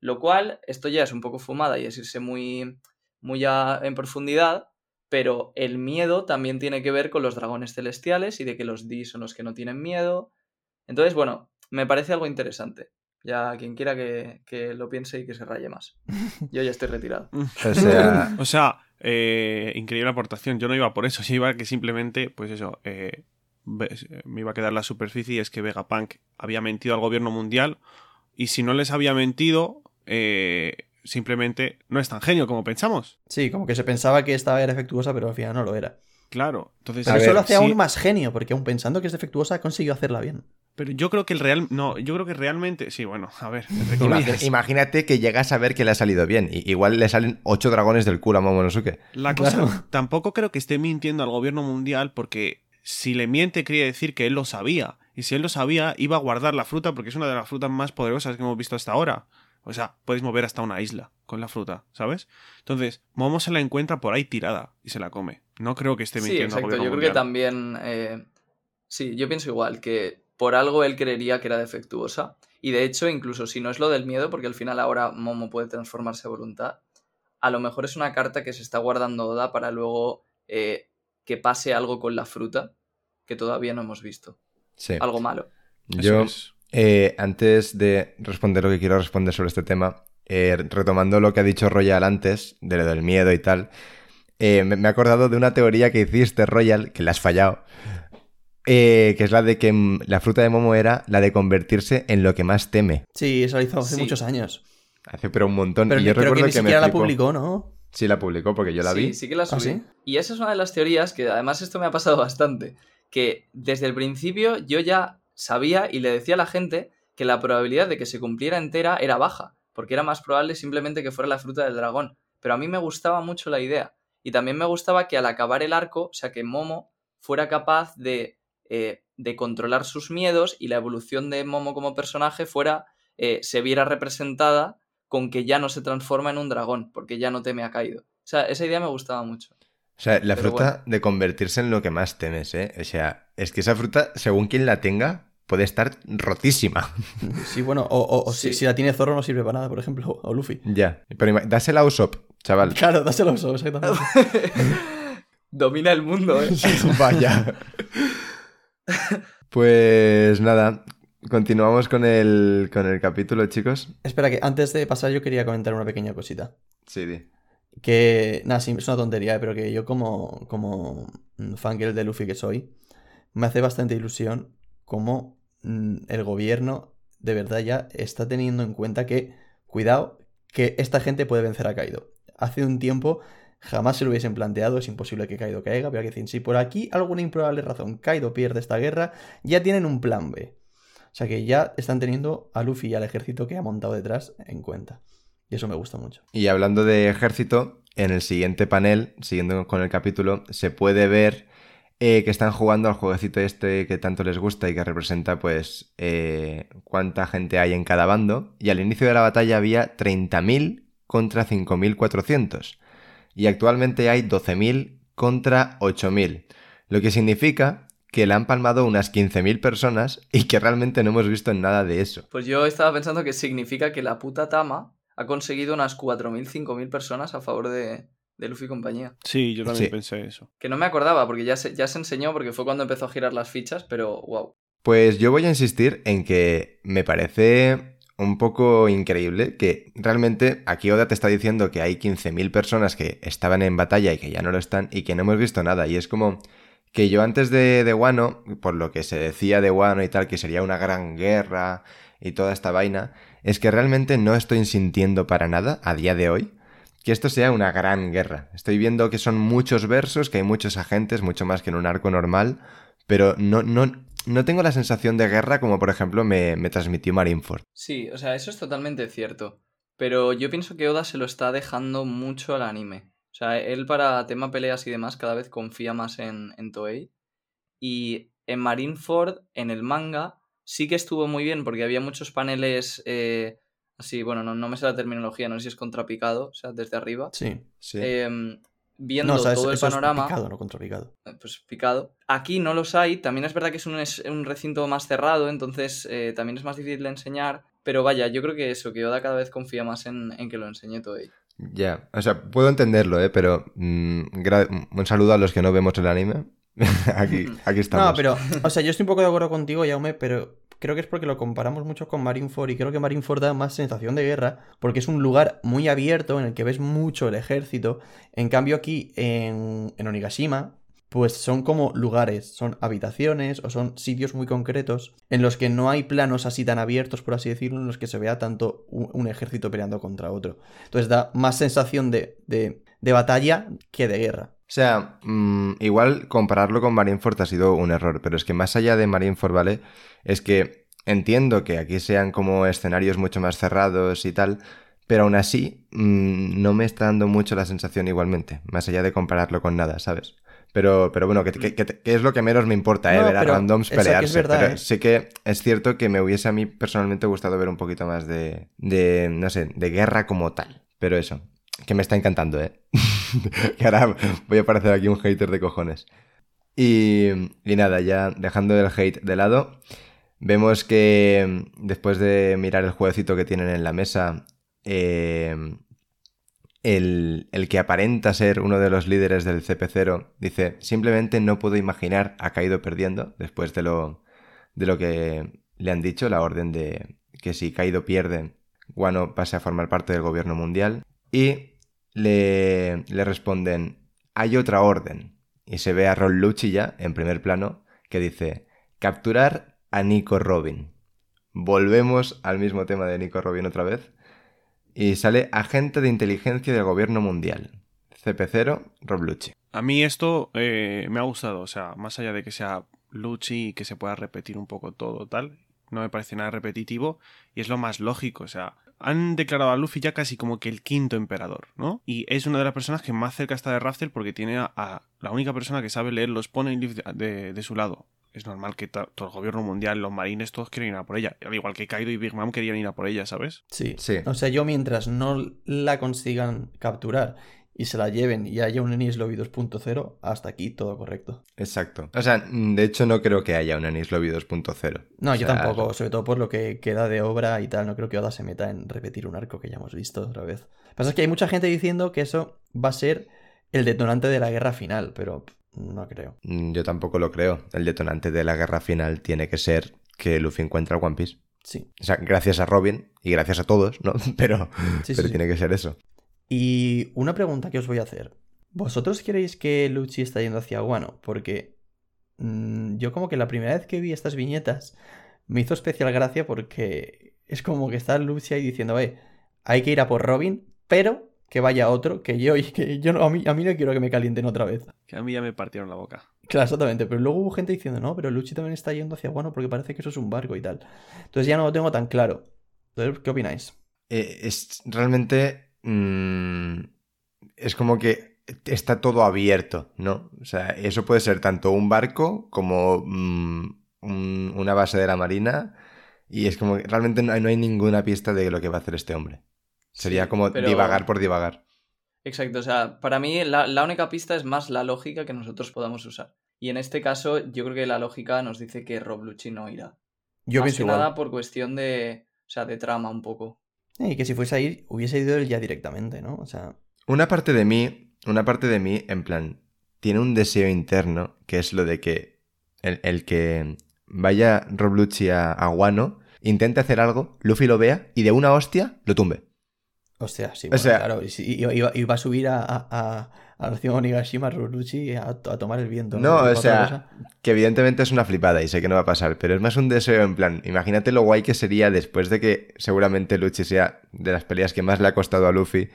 [0.00, 2.80] Lo cual, esto ya es un poco fumada y es irse muy,
[3.20, 4.68] muy en profundidad,
[5.08, 8.88] pero el miedo también tiene que ver con los dragones celestiales y de que los
[8.88, 10.32] Di son los que no tienen miedo.
[10.87, 12.90] Entonces, bueno, me parece algo interesante.
[13.25, 15.97] Ya quien quiera que, que lo piense y que se raye más.
[16.52, 17.28] Yo ya estoy retirado.
[17.33, 20.59] O sea, O sea, eh, increíble aportación.
[20.61, 23.25] Yo no iba por eso, yo iba que simplemente, pues eso, eh,
[23.64, 27.78] me iba a quedar la superficie y es que Vegapunk había mentido al gobierno mundial
[28.37, 33.19] y si no les había mentido, eh, simplemente no es tan genio como pensamos.
[33.28, 35.99] Sí, como que se pensaba que esta era defectuosa, pero al final no lo era.
[36.28, 37.07] Claro, entonces...
[37.07, 39.61] Pero ver, eso lo hace sí, aún más genio, porque aún pensando que es defectuosa,
[39.61, 40.45] consiguió hacerla bien.
[40.76, 41.66] Pero yo creo que el real...
[41.71, 42.90] No, yo creo que realmente...
[42.90, 43.66] Sí, bueno, a ver,
[44.42, 46.49] imagínate que llegas a ver que le ha salido bien.
[46.52, 48.99] I- igual le salen ocho dragones del culo a Momonosuke.
[49.14, 49.85] La cosa, Claro.
[49.90, 54.26] tampoco creo que esté mintiendo al gobierno mundial porque si le miente quiere decir que
[54.26, 54.99] él lo sabía.
[55.14, 57.49] Y si él lo sabía, iba a guardar la fruta porque es una de las
[57.49, 59.26] frutas más poderosas que hemos visto hasta ahora.
[59.62, 62.28] O sea, puedes mover hasta una isla con la fruta, ¿sabes?
[62.61, 65.40] Entonces, Momo se la encuentra por ahí tirada y se la come.
[65.59, 66.76] No creo que esté Sí, mintiendo al exacto.
[66.76, 67.76] gobierno Yo creo que también.
[67.83, 68.25] eh,
[68.87, 72.37] sí, yo pienso igual, que por algo él creería que era defectuosa.
[72.61, 75.50] Y de hecho, incluso si no es lo del miedo, porque al final ahora Momo
[75.50, 76.81] puede transformarse a voluntad,
[77.40, 80.88] a lo mejor es una carta que se está guardando Oda para luego eh,
[81.25, 82.73] que pase algo con la fruta
[83.26, 84.38] que todavía no hemos visto.
[84.75, 84.97] Sí.
[85.00, 85.50] Algo malo.
[85.88, 86.55] Yo, es.
[86.73, 91.40] eh, antes de responder lo que quiero responder sobre este tema, eh, retomando lo que
[91.40, 93.71] ha dicho Royal antes, de lo del miedo y tal,
[94.38, 97.64] eh, me, me he acordado de una teoría que hiciste, Royal, que la has fallado,
[98.66, 102.04] eh, que es la de que mm, la fruta de Momo era la de convertirse
[102.08, 103.04] en lo que más teme.
[103.14, 104.00] Sí, eso lo hizo hace Sí.
[104.00, 104.64] muchos años.
[105.06, 105.88] Hace pero un montón.
[105.88, 107.73] Pero y ni- yo creo que recuerdo ni que, me siquiera la publicó, ¿no?
[107.92, 109.14] Sí, la publicó porque yo la sí, vi.
[109.14, 109.61] sí que la subí.
[109.61, 109.82] sí?
[110.04, 112.75] Y esa es una de las teorías que además esto me ha pasado bastante.
[113.11, 117.40] Que desde el principio yo ya sabía y le decía a la gente que la
[117.40, 119.54] probabilidad de que se cumpliera entera era baja.
[119.73, 122.16] Porque era más probable simplemente que fuera la fruta del dragón.
[122.40, 123.94] Pero a mí me gustaba mucho la idea.
[124.23, 127.94] Y también me gustaba que al acabar el arco, o sea, que Momo fuera capaz
[127.96, 128.36] de,
[128.70, 132.87] eh, de controlar sus miedos y la evolución de Momo como personaje fuera,
[133.18, 137.30] eh, se viera representada con que ya no se transforma en un dragón, porque ya
[137.30, 138.00] no teme a Kaido.
[138.02, 139.54] O sea, esa idea me gustaba mucho.
[139.99, 140.82] O sea, la Pero fruta bueno.
[140.87, 142.75] de convertirse en lo que más temes, ¿eh?
[142.80, 146.92] O sea, es que esa fruta, según quien la tenga, puede estar rotísima.
[147.46, 148.54] Sí, bueno, o, o- o si, Sí.
[148.54, 150.61] si la tiene Zorro no sirve para nada, por ejemplo, o Luffy.
[150.64, 151.04] ya.
[151.16, 152.75] Pero dásela a Usopp, chaval.
[152.75, 153.99] Claro, dáselo a eso, exactamente.
[155.50, 156.50] Domina el mundo, ¿eh?
[156.99, 157.54] Vaya.
[159.50, 160.85] Pues nada,
[161.31, 163.88] continuamos con el, con el capítulo, chicos.
[164.02, 166.57] Espera, que antes de pasar yo quería comentar una pequeña cosita.
[166.87, 167.31] Sí, di.
[167.83, 172.05] Que, nada, sí, es una tontería, eh, pero que yo como, como mm, fangirl de
[172.05, 172.71] Luffy que soy,
[173.35, 179.07] me hace bastante ilusión cómo mm, el gobierno de verdad ya está teniendo en cuenta
[179.07, 179.35] que,
[179.66, 180.19] cuidado,
[180.52, 182.12] que esta gente puede vencer a Kaido.
[182.38, 183.21] Hace un tiempo
[183.66, 186.56] jamás se lo hubiesen planteado, es imposible que Kaido caiga, pero que decir, si por
[186.56, 190.56] aquí alguna improbable razón Kaido pierde esta guerra, ya tienen un plan B.
[191.04, 194.35] O sea que ya están teniendo a Luffy y al ejército que ha montado detrás
[194.46, 195.00] en cuenta.
[195.49, 196.23] Y eso me gusta mucho.
[196.32, 201.46] Y hablando de ejército, en el siguiente panel, siguiendo con el capítulo, se puede ver
[201.99, 205.94] eh, que están jugando al jueguecito este que tanto les gusta y que representa pues
[205.96, 208.54] eh, cuánta gente hay en cada bando.
[208.58, 212.76] Y al inicio de la batalla había 30.000 contra 5.400.
[213.37, 216.47] Y actualmente hay 12.000 contra 8.000.
[216.88, 221.28] Lo que significa que le han palmado unas 15.000 personas y que realmente no hemos
[221.28, 222.26] visto nada de eso.
[222.31, 226.88] Pues yo estaba pensando que significa que la puta Tama ha conseguido unas 4.000, 5.000
[226.90, 229.16] personas a favor de, de Luffy y compañía.
[229.25, 229.90] Sí, yo también Sí.
[229.90, 230.50] pensé eso.
[230.59, 233.11] Que no me acordaba porque ya se, ya se enseñó porque fue cuando empezó a
[233.11, 234.55] girar las fichas, pero wow.
[234.83, 240.90] Pues yo voy a insistir en que me parece un poco increíble que realmente aquí
[240.90, 244.42] Oda te está diciendo que hay 15.000 personas que estaban en batalla y que ya
[244.42, 245.87] no lo están y que no hemos visto nada.
[245.87, 246.40] Y es como
[246.92, 250.28] que yo antes de, de Wano, por lo que se decía de Wano y tal,
[250.28, 251.85] que sería una gran guerra
[252.20, 256.30] y toda esta vaina, es que realmente no estoy sintiendo para nada a día de
[256.30, 256.52] hoy
[257.06, 258.49] que esto sea una gran guerra.
[258.52, 261.87] Estoy viendo que son muchos versos, que hay muchos agentes, mucho más que en un
[261.87, 262.58] arco normal,
[263.06, 263.92] pero no, no,
[264.26, 267.62] no tengo la sensación de guerra como por ejemplo me, me transmitió Marineford.
[267.73, 269.61] Sí, o sea, eso es totalmente cierto.
[269.97, 273.11] Pero yo pienso que Oda se lo está dejando mucho al anime.
[273.33, 277.11] O sea, él para tema peleas y demás cada vez confía más en, en Toei.
[277.80, 283.02] Y en Marineford, en el manga, sí que estuvo muy bien porque había muchos paneles
[283.06, 283.61] eh,
[283.99, 286.73] así, bueno, no, no me sé la terminología, no sé si es contrapicado, o sea,
[286.73, 287.30] desde arriba.
[287.33, 287.61] Sí.
[287.78, 287.99] Sí.
[288.02, 288.61] em,
[288.99, 290.26] viendo No, o sea, todo eso, el eso es panorama.
[290.26, 291.12] picado, no contrapicado.
[291.25, 292.15] eh, pues picado.
[292.29, 295.49] Aquí no los hay, también es verdad que es un, es un recinto más cerrado,
[295.49, 299.05] entonces eh, también es más difícil de enseñar, pero vaya, yo creo que eso, que
[299.07, 301.31] Oda cada vez confía más en, en que lo enseñe Toei.
[301.59, 303.31] Ya, o sea, puedo entenderlo, ¿eh?
[303.31, 306.45] Pero mm, gra- un saludo a los que no vemos el anime.
[307.14, 308.06] aquí, aquí estamos.
[308.09, 311.00] No, pero, o sea, yo estoy un poco de acuerdo contigo, Jaume, pero creo que
[311.00, 314.25] es porque lo comparamos mucho con Marineford y creo que Marineford da más sensación de
[314.25, 318.00] guerra porque es un lugar muy abierto en el que ves mucho el ejército.
[318.32, 320.76] En cambio aquí en, en Onigashima,
[321.08, 325.89] pues son como lugares, son habitaciones o son sitios muy concretos en los que no
[325.89, 329.08] hay planos así tan abiertos, por así decirlo, en los que se vea tanto un,
[329.15, 330.58] un ejército peleando contra otro.
[330.84, 334.55] Entonces da más sensación de, de, de batalla que de guerra.
[334.69, 338.75] O sea, mm, igual compararlo con Marineford ha sido un error, pero es que más
[338.76, 339.81] allá de Marineford, ¿vale?
[340.25, 344.59] Es que entiendo que aquí sean como escenarios mucho más cerrados y tal,
[345.07, 349.13] pero aún así mm, no me está dando mucho la sensación igualmente, más allá de
[349.13, 350.35] compararlo con nada, ¿sabes?
[350.73, 353.19] Pero, pero bueno, que, que- que- que es lo que menos me importa, ¿eh?
[353.21, 354.33] No, ver a randoms que es pelearse.
[354.33, 354.76] verdad, pero ¿eh?
[354.76, 358.26] sí que es cierto que me hubiese a mí personalmente gustado ver un poquito más
[358.26, 360.83] de, de, no sé, de guerra como tal.
[360.99, 361.41] Pero eso,
[361.84, 362.80] que me está encantando, ¿eh?
[363.78, 364.17] que ahora
[364.49, 366.06] voy a parecer aquí un hater de cojones.
[366.76, 367.28] Y,
[367.65, 369.80] y nada, ya dejando el hate de lado,
[370.39, 374.47] vemos que mm, después de mirar el jueguecito que tienen en la mesa,
[374.84, 375.56] eh,
[376.82, 381.76] el, el que aparenta ser uno de los líderes del CP0 dice, simplemente no puedo
[381.76, 384.23] imaginar a Kaido perdiendo después de lo,
[384.75, 388.56] de lo que le han dicho, la orden de que si Kaido pierde,
[388.95, 391.02] Wano pase a formar parte del gobierno mundial.
[391.36, 391.76] Y
[392.14, 393.99] le, le responden,
[394.34, 395.36] hay otra orden.
[395.66, 398.66] Y se ve a Ron Lucci ya, en primer plano, que dice,
[398.99, 400.94] capturar a Nico Robin.
[401.52, 404.14] Volvemos al mismo tema de Nico Robin otra vez.
[404.94, 407.82] Y sale agente de inteligencia del gobierno mundial.
[408.25, 409.52] CP0, Rob Lucci.
[409.72, 413.68] A mí esto eh, me ha gustado, o sea, más allá de que sea Luchi
[413.68, 415.58] y que se pueda repetir un poco todo tal,
[415.90, 417.18] no me parece nada repetitivo
[417.54, 420.69] y es lo más lógico, o sea, han declarado a Luffy ya casi como que
[420.69, 422.02] el quinto emperador, ¿no?
[422.06, 424.73] Y es una de las personas que más cerca está de Raftel porque tiene a,
[424.76, 428.06] a la única persona que sabe leer los poneglyphs de, de, de su lado.
[428.32, 431.37] Es normal que todo el gobierno mundial, los marines, todos quieren ir a por ella.
[431.47, 433.65] Al igual que Kaido y Big Mom querían ir a por ella, ¿sabes?
[433.71, 433.95] Sí.
[433.99, 434.19] Sí.
[434.26, 437.37] O sea, yo mientras no la consigan capturar
[437.78, 441.43] y se la lleven y haya un Enies Lobby 2.0, hasta aquí todo correcto.
[441.56, 442.08] Exacto.
[442.15, 445.06] O sea, de hecho no creo que haya un Anis Lobby 2.0.
[445.19, 447.86] No, O yo sea, tampoco, sobre todo por lo que queda de obra y tal,
[447.86, 450.45] no creo que Oda se meta en repetir un arco que ya hemos visto otra
[450.45, 450.60] vez.
[450.60, 453.28] Lo que pasa es que hay mucha gente diciendo que eso va a ser
[453.73, 456.36] el detonante de la guerra final, pero no creo.
[456.45, 457.67] Mm, Yo tampoco lo creo.
[457.75, 461.36] El detonante de la guerra final tiene que ser que Luffy encuentra el One Piece.
[461.62, 464.15] Sí, O sea, gracias a Robin y gracias a todos, ¿no?
[464.39, 464.71] Pero,
[465.02, 465.28] sí, pero sí, sí.
[465.28, 465.99] tiene que ser eso.
[466.49, 468.32] Y una pregunta que os voy a hacer.
[468.71, 471.19] ¿Vosotros creéis que Lucci está yendo hacia Guano?
[471.23, 471.76] Porque
[472.39, 474.97] mm, yo como que la primera vez que vi estas viñetas
[475.47, 479.19] me hizo especial gracia porque es como que está Lucci ahí diciendo, eh,
[479.65, 483.25] hay que ir a por Robin, pero que vaya otro, que yo, que yo no,
[483.25, 484.85] a, mí, a mí no quiero que me calienten otra vez.
[485.06, 486.25] Que a mí ya me partieron la boca.
[486.49, 487.06] Claro, exactamente.
[487.06, 489.95] Pero luego hubo gente diciendo, no, pero Luchi también está yendo hacia Guano porque parece
[489.95, 490.80] que eso es un barco y tal.
[491.25, 492.49] Entonces ya no lo tengo tan claro.
[492.95, 493.75] Entonces, ¿qué opináis?
[494.09, 495.66] Eh, es realmente.
[495.90, 496.84] Mm,
[497.56, 500.30] es como que está todo abierto, ¿no?
[500.40, 505.16] O sea, eso puede ser tanto un barco como mm, un- una base de la
[505.16, 505.75] marina.
[506.28, 508.78] Y es como que realmente no hay, no hay ninguna pista de lo que va
[508.78, 509.42] a hacer este hombre.
[509.92, 511.64] Sería Sí, como pero- divagar por divagar.
[512.25, 515.70] Exacto, o sea, para mí la, la única pista es más la lógica que nosotros
[515.70, 516.34] podamos usar.
[516.58, 519.68] Y en este caso, yo creo que la lógica nos dice que Rob Lucci no
[519.68, 519.96] irá.
[520.46, 520.99] Yo más que igual.
[520.99, 523.60] nada por cuestión de, o sea, de trama un poco.
[523.99, 526.35] Eh, Y que si fuese a ir, hubiese ido él ya directamente, ¿no?
[526.37, 529.61] O sea, Una parte de mí, una parte de mí, en plan,
[530.00, 532.41] tiene un deseo interno, que es lo de que
[532.82, 538.11] el, el que vaya Rob Lucci a, a Wano, intente hacer algo, Luffy lo vea
[538.15, 539.43] y de una hostia lo tumbe.
[540.19, 541.23] hostia, sí, O bueno, sea- claro.
[541.23, 545.58] Y, y- va, y va a subir a, a, a, ciudad Onigashima, Roluchi, a, a
[545.58, 546.19] tomar el viento.
[546.19, 547.08] No, o sea,
[547.42, 549.76] que evidentemente es una flipada y sé que no va a pasar, pero es más
[549.76, 554.00] un deseo en plan, imagínate lo guay que sería después de que seguramente Lucci sea
[554.12, 555.88] de las peleas que más le ha costado a Luffy,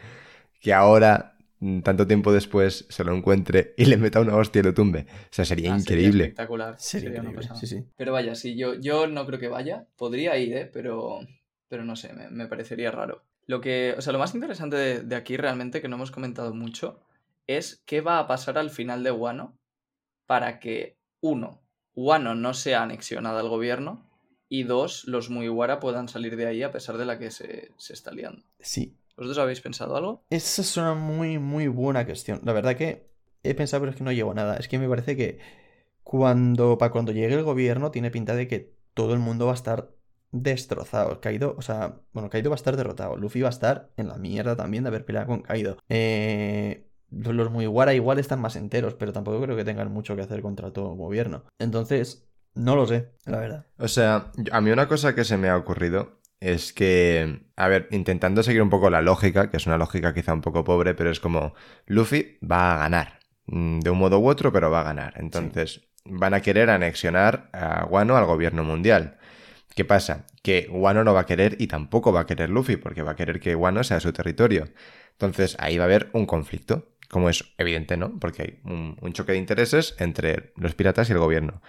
[0.60, 4.64] que ahora, mm, tanto tiempo después, se lo encuentre y le meta una hostia y
[4.64, 5.06] lo tumbe.
[5.10, 6.24] O sea, sería Ah, sería increíble.
[6.26, 6.76] espectacular.
[6.80, 7.60] Sería sería una increíble, pasada.
[7.60, 7.86] sí, sí.
[7.98, 9.86] Pero vaya, sí, yo, yo no creo que vaya.
[9.98, 10.70] Podría ir, ¿eh?
[10.72, 11.20] Pero,
[11.68, 13.24] pero no sé, me, me parecería raro.
[13.48, 16.54] Lo que, o sea, lo más interesante de, de aquí realmente, que no hemos comentado
[16.54, 17.02] mucho,
[17.48, 19.58] es qué va a pasar al final de Wano
[20.26, 21.62] para que, uno,
[21.94, 24.10] Wano no sea anexionada al gobierno
[24.48, 27.94] y dos, los Mugiwara puedan salir de ahí a pesar de la que se, se
[27.94, 28.44] está liando.
[28.60, 28.98] Sí.
[29.16, 30.26] ¿Vosotros habéis pensado algo?
[30.30, 32.42] Esa es una muy, muy buena cuestión.
[32.44, 33.12] La verdad que
[33.44, 34.58] he pensado, pero es que no llego a nada.
[34.58, 35.40] Es que me parece que
[36.04, 39.56] cuando, para cuando llegue el gobierno, tiene pinta de que todo el mundo va a
[39.56, 39.92] estar
[40.32, 41.22] destrozado.
[41.22, 43.18] Kaido, o sea, bueno, Kaido va a estar derrotado.
[43.18, 45.78] Luffy va a estar en la mierda también de haber peleado con Kaido.
[45.90, 50.42] Eh, los Mugiwara igual están más enteros, pero tampoco creo que tengan mucho que hacer
[50.42, 51.44] contra todo el gobierno.
[51.60, 53.66] Entonces, no lo sé, la verdad.
[53.78, 57.88] O sea, a mí una cosa que se me ha ocurrido es que, a ver,
[57.92, 61.12] intentando seguir un poco la lógica, que es una lógica quizá un poco pobre, pero
[61.12, 61.54] es como,
[61.86, 65.14] Luffy va a ganar, mm, de un modo u otro, pero va a ganar.
[65.18, 69.18] Entonces, van a querer anexionar a Wano al gobierno mundial.
[69.76, 70.26] ¿Qué pasa?
[70.42, 73.16] Que Wano no va a querer y tampoco va a querer Luffy, porque va a
[73.16, 74.68] querer que Wano sea su territorio.
[75.12, 78.18] Entonces, ahí va a haber un conflicto, como es evidente, ¿no?
[78.20, 81.62] Porque hay un, choque de intereses entre los piratas y el gobierno.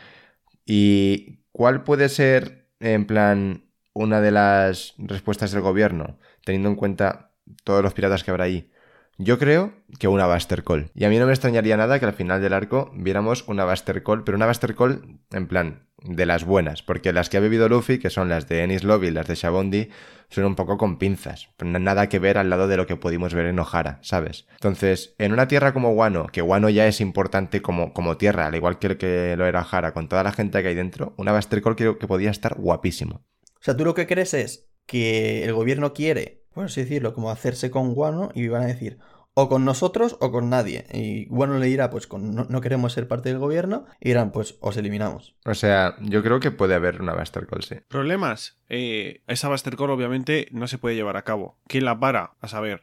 [0.65, 7.33] ¿Y cuál puede ser, en plan, una de las respuestas del gobierno, teniendo en cuenta
[7.65, 8.71] todos los piratas que habrá ahí?
[9.19, 10.91] Yo creo que una Buster Call.
[10.95, 14.03] Y a mí no me extrañaría nada que al final del arco viéramos una Buster
[14.05, 17.69] Call, pero una Buster Call en plan de las buenas, porque las que ha bebido
[17.69, 19.89] Luffy, que son las de Ennis Lobby y las de Shabondi,
[20.31, 23.47] son un poco con pinzas, nada que ver al lado de lo que pudimos ver
[23.47, 24.47] en Ohara, ¿sabes?
[24.53, 28.55] Entonces, en una tierra como Wano, que Wano ya es importante como, como tierra, al
[28.55, 31.39] igual que, lo que lo era Ohara, con toda la gente que hay dentro, una
[31.39, 33.25] Call creo que podía estar guapísimo.
[33.45, 37.31] O sea, tú lo que crees es que el gobierno quiere, por así decirlo, como
[37.31, 38.99] hacerse con Guano y van a decir
[39.35, 40.87] o con nosotros o con nadie.
[40.93, 44.31] Y Guano le dirá, pues con, no, no queremos ser parte del gobierno y dirán,
[44.33, 45.35] pues os eliminamos.
[45.47, 47.77] O sea, yo creo que puede haber una Buster Call, sí.
[47.89, 48.59] Problemas.
[48.69, 51.59] Eh, esa Buster Call obviamente no se puede llevar a cabo.
[51.67, 52.35] ¿Quién la para?
[52.41, 52.83] A saber.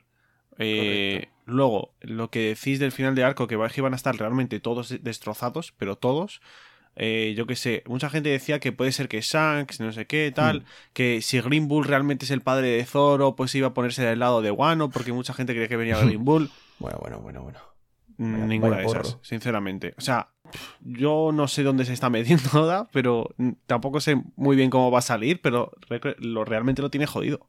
[0.57, 4.15] Eh, luego, lo que decís del final de arco, que va- que van a estar
[4.17, 6.41] realmente todos de- destrozados, pero todos.
[7.01, 10.31] Eh, yo qué sé, mucha gente decía que puede ser que Shanks, no sé qué,
[10.35, 10.65] tal, Hmm.
[10.93, 14.19] que si Green Bull realmente es el padre de Zoro, pues iba a ponerse del
[14.19, 16.49] lado de Wano, porque mucha gente creía que venía Green Bull.
[16.79, 17.59] Bueno, bueno, bueno, bueno.
[18.17, 19.23] Mm, Vaya- Ninguna vaya de esas, porro.
[19.23, 19.93] sinceramente.
[19.97, 20.29] O sea,
[20.81, 23.33] yo no sé dónde se está metiendo Oda, pero
[23.65, 25.71] tampoco sé muy bien cómo va a salir, pero
[26.19, 27.47] lo, realmente lo tiene jodido.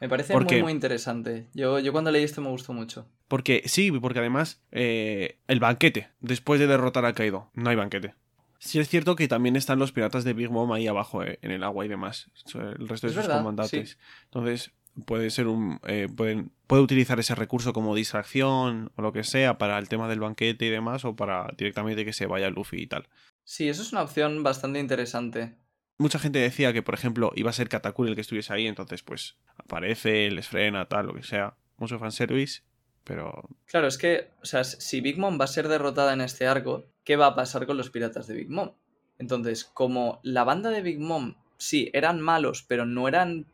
[0.00, 1.48] Me parece ¿Por muy, muy interesante.
[1.52, 3.06] Yo, yo cuando leí esto me gustó mucho.
[3.28, 8.14] Porque sí, porque además eh, el banquete, después de derrotar a Kaido, no hay banquete.
[8.62, 11.50] Sí es cierto que también están los piratas de Big Mom ahí abajo eh, en
[11.50, 13.98] el agua y demás, el resto de Es sus verdad, comandantes.
[14.24, 14.72] Entonces
[15.06, 19.56] puede ser un, eh, pueden, puede utilizar ese recurso como distracción o lo que sea
[19.56, 22.86] para el tema del banquete y demás o para directamente que se vaya Luffy y
[22.86, 23.08] tal.
[23.44, 25.54] Sí, eso es una opción bastante interesante.
[25.96, 29.02] Mucha gente decía que, por ejemplo, iba a ser Katakuri el que estuviese ahí, entonces
[29.02, 31.56] pues aparece, les frena, tal, lo que sea.
[31.78, 32.60] Mucho fanservice,
[33.04, 36.46] pero Claro, es que, o sea, si Big Mom va a ser derrotada en este
[36.46, 38.70] arco, ¿qué va a pasar con los piratas de Big Mom?
[39.18, 43.48] Entonces, como la banda de Big Mom, sí, eran malos, pero no eran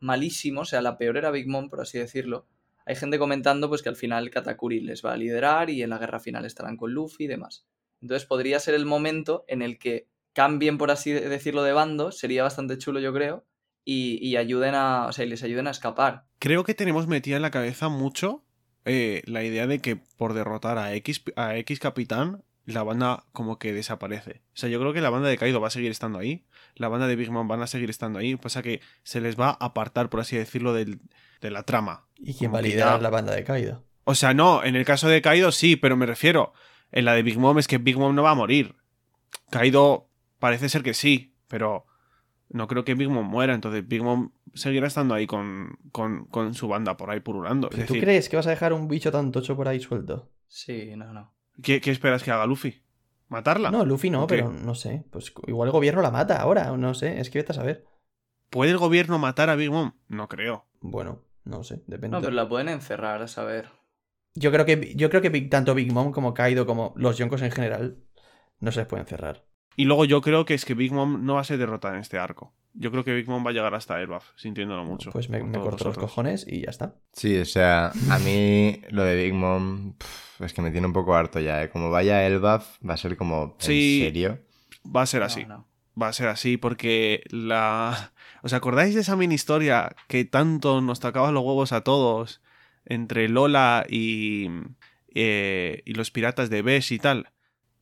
[0.00, 2.46] malísimos, o sea, la peor era Big Mom, por así decirlo,
[2.86, 5.98] hay gente comentando pues que al final Katakuri les va a liderar y en la
[5.98, 7.66] guerra final estarán con Luffy y demás.
[8.00, 12.12] Entonces podría ser el momento en el que cambien, por así de- decirlo, de bando,
[12.12, 13.44] sería bastante chulo, yo creo,
[13.84, 16.24] y, ayuden a, o sea, les ayuden a escapar.
[16.38, 18.42] creo que tenemos metida en la cabeza mucho
[18.86, 23.58] eh, la idea de que por derrotar a X, a X capitán, la banda como
[23.58, 24.42] que desaparece.
[24.48, 26.44] O sea, yo creo que la banda de Kaido va a seguir estando ahí,
[26.76, 29.48] la banda de Big Mom van a seguir estando ahí, pasa que se les va
[29.50, 31.00] a apartar, por así decirlo, del-
[31.40, 32.06] de la trama.
[32.16, 33.84] ¿Y quién va a liderar la banda de Kaido?
[34.04, 36.52] O sea, no, en el caso de Kaido sí, pero me refiero,
[36.92, 38.76] en la de Big Mom es que Big Mom no va a morir.
[39.50, 41.86] Kaido parece ser que sí, pero
[42.48, 46.54] no creo que Big Mom muera, entonces Big Mom seguirá estando ahí con, con, con
[46.54, 47.68] su banda por ahí purulando.
[47.68, 49.80] Es ¿Pero ¿Tú decir, crees que vas a dejar un bicho tan tocho por ahí
[49.80, 50.30] suelto?
[50.48, 51.32] Sí, no, no.
[51.62, 52.82] ¿Qué, qué esperas que haga Luffy?
[53.28, 53.70] ¿Matarla?
[53.70, 55.04] No, Luffy no, pero no sé.
[55.10, 57.18] Pues igual el gobierno la mata ahora, no sé.
[57.20, 57.84] Es que vete a saber.
[58.50, 59.92] ¿Puede el gobierno matar a Big Mom?
[60.08, 60.66] No creo.
[60.80, 62.16] Bueno, no sé, depende.
[62.16, 63.70] No, pero la pueden encerrar, a saber.
[64.34, 67.42] Yo creo que, yo creo que Big- tanto Big Mom como Kaido como los Yonkos
[67.42, 67.98] en general
[68.60, 69.46] no se les pueden cerrar.
[69.76, 72.00] Y luego yo creo que es que Big Mom no va a ser derrotada en
[72.00, 72.54] este arco.
[72.74, 75.10] Yo creo que Big Mom va a llegar hasta Elbaf, sintiéndolo mucho.
[75.10, 76.94] Pues me, corto los cojones y ya está.
[77.12, 79.94] Sí, o sea, a mí lo de Big Mom
[80.40, 81.68] es que me tiene un poco harto ya, ¿eh?
[81.70, 84.00] Como vaya Elbaf, va a ser como, ¿en Sí.
[84.02, 84.38] serio?
[84.84, 85.44] Va a ser así.
[85.44, 85.68] no.
[86.00, 88.12] Va a ser así porque la...
[88.42, 92.40] ¿Os acordáis de esa mini historia que tanto nos tocaba los huevos a todos
[92.86, 94.48] entre Lola y,
[95.14, 97.28] eh, y los piratas de Besh y tal?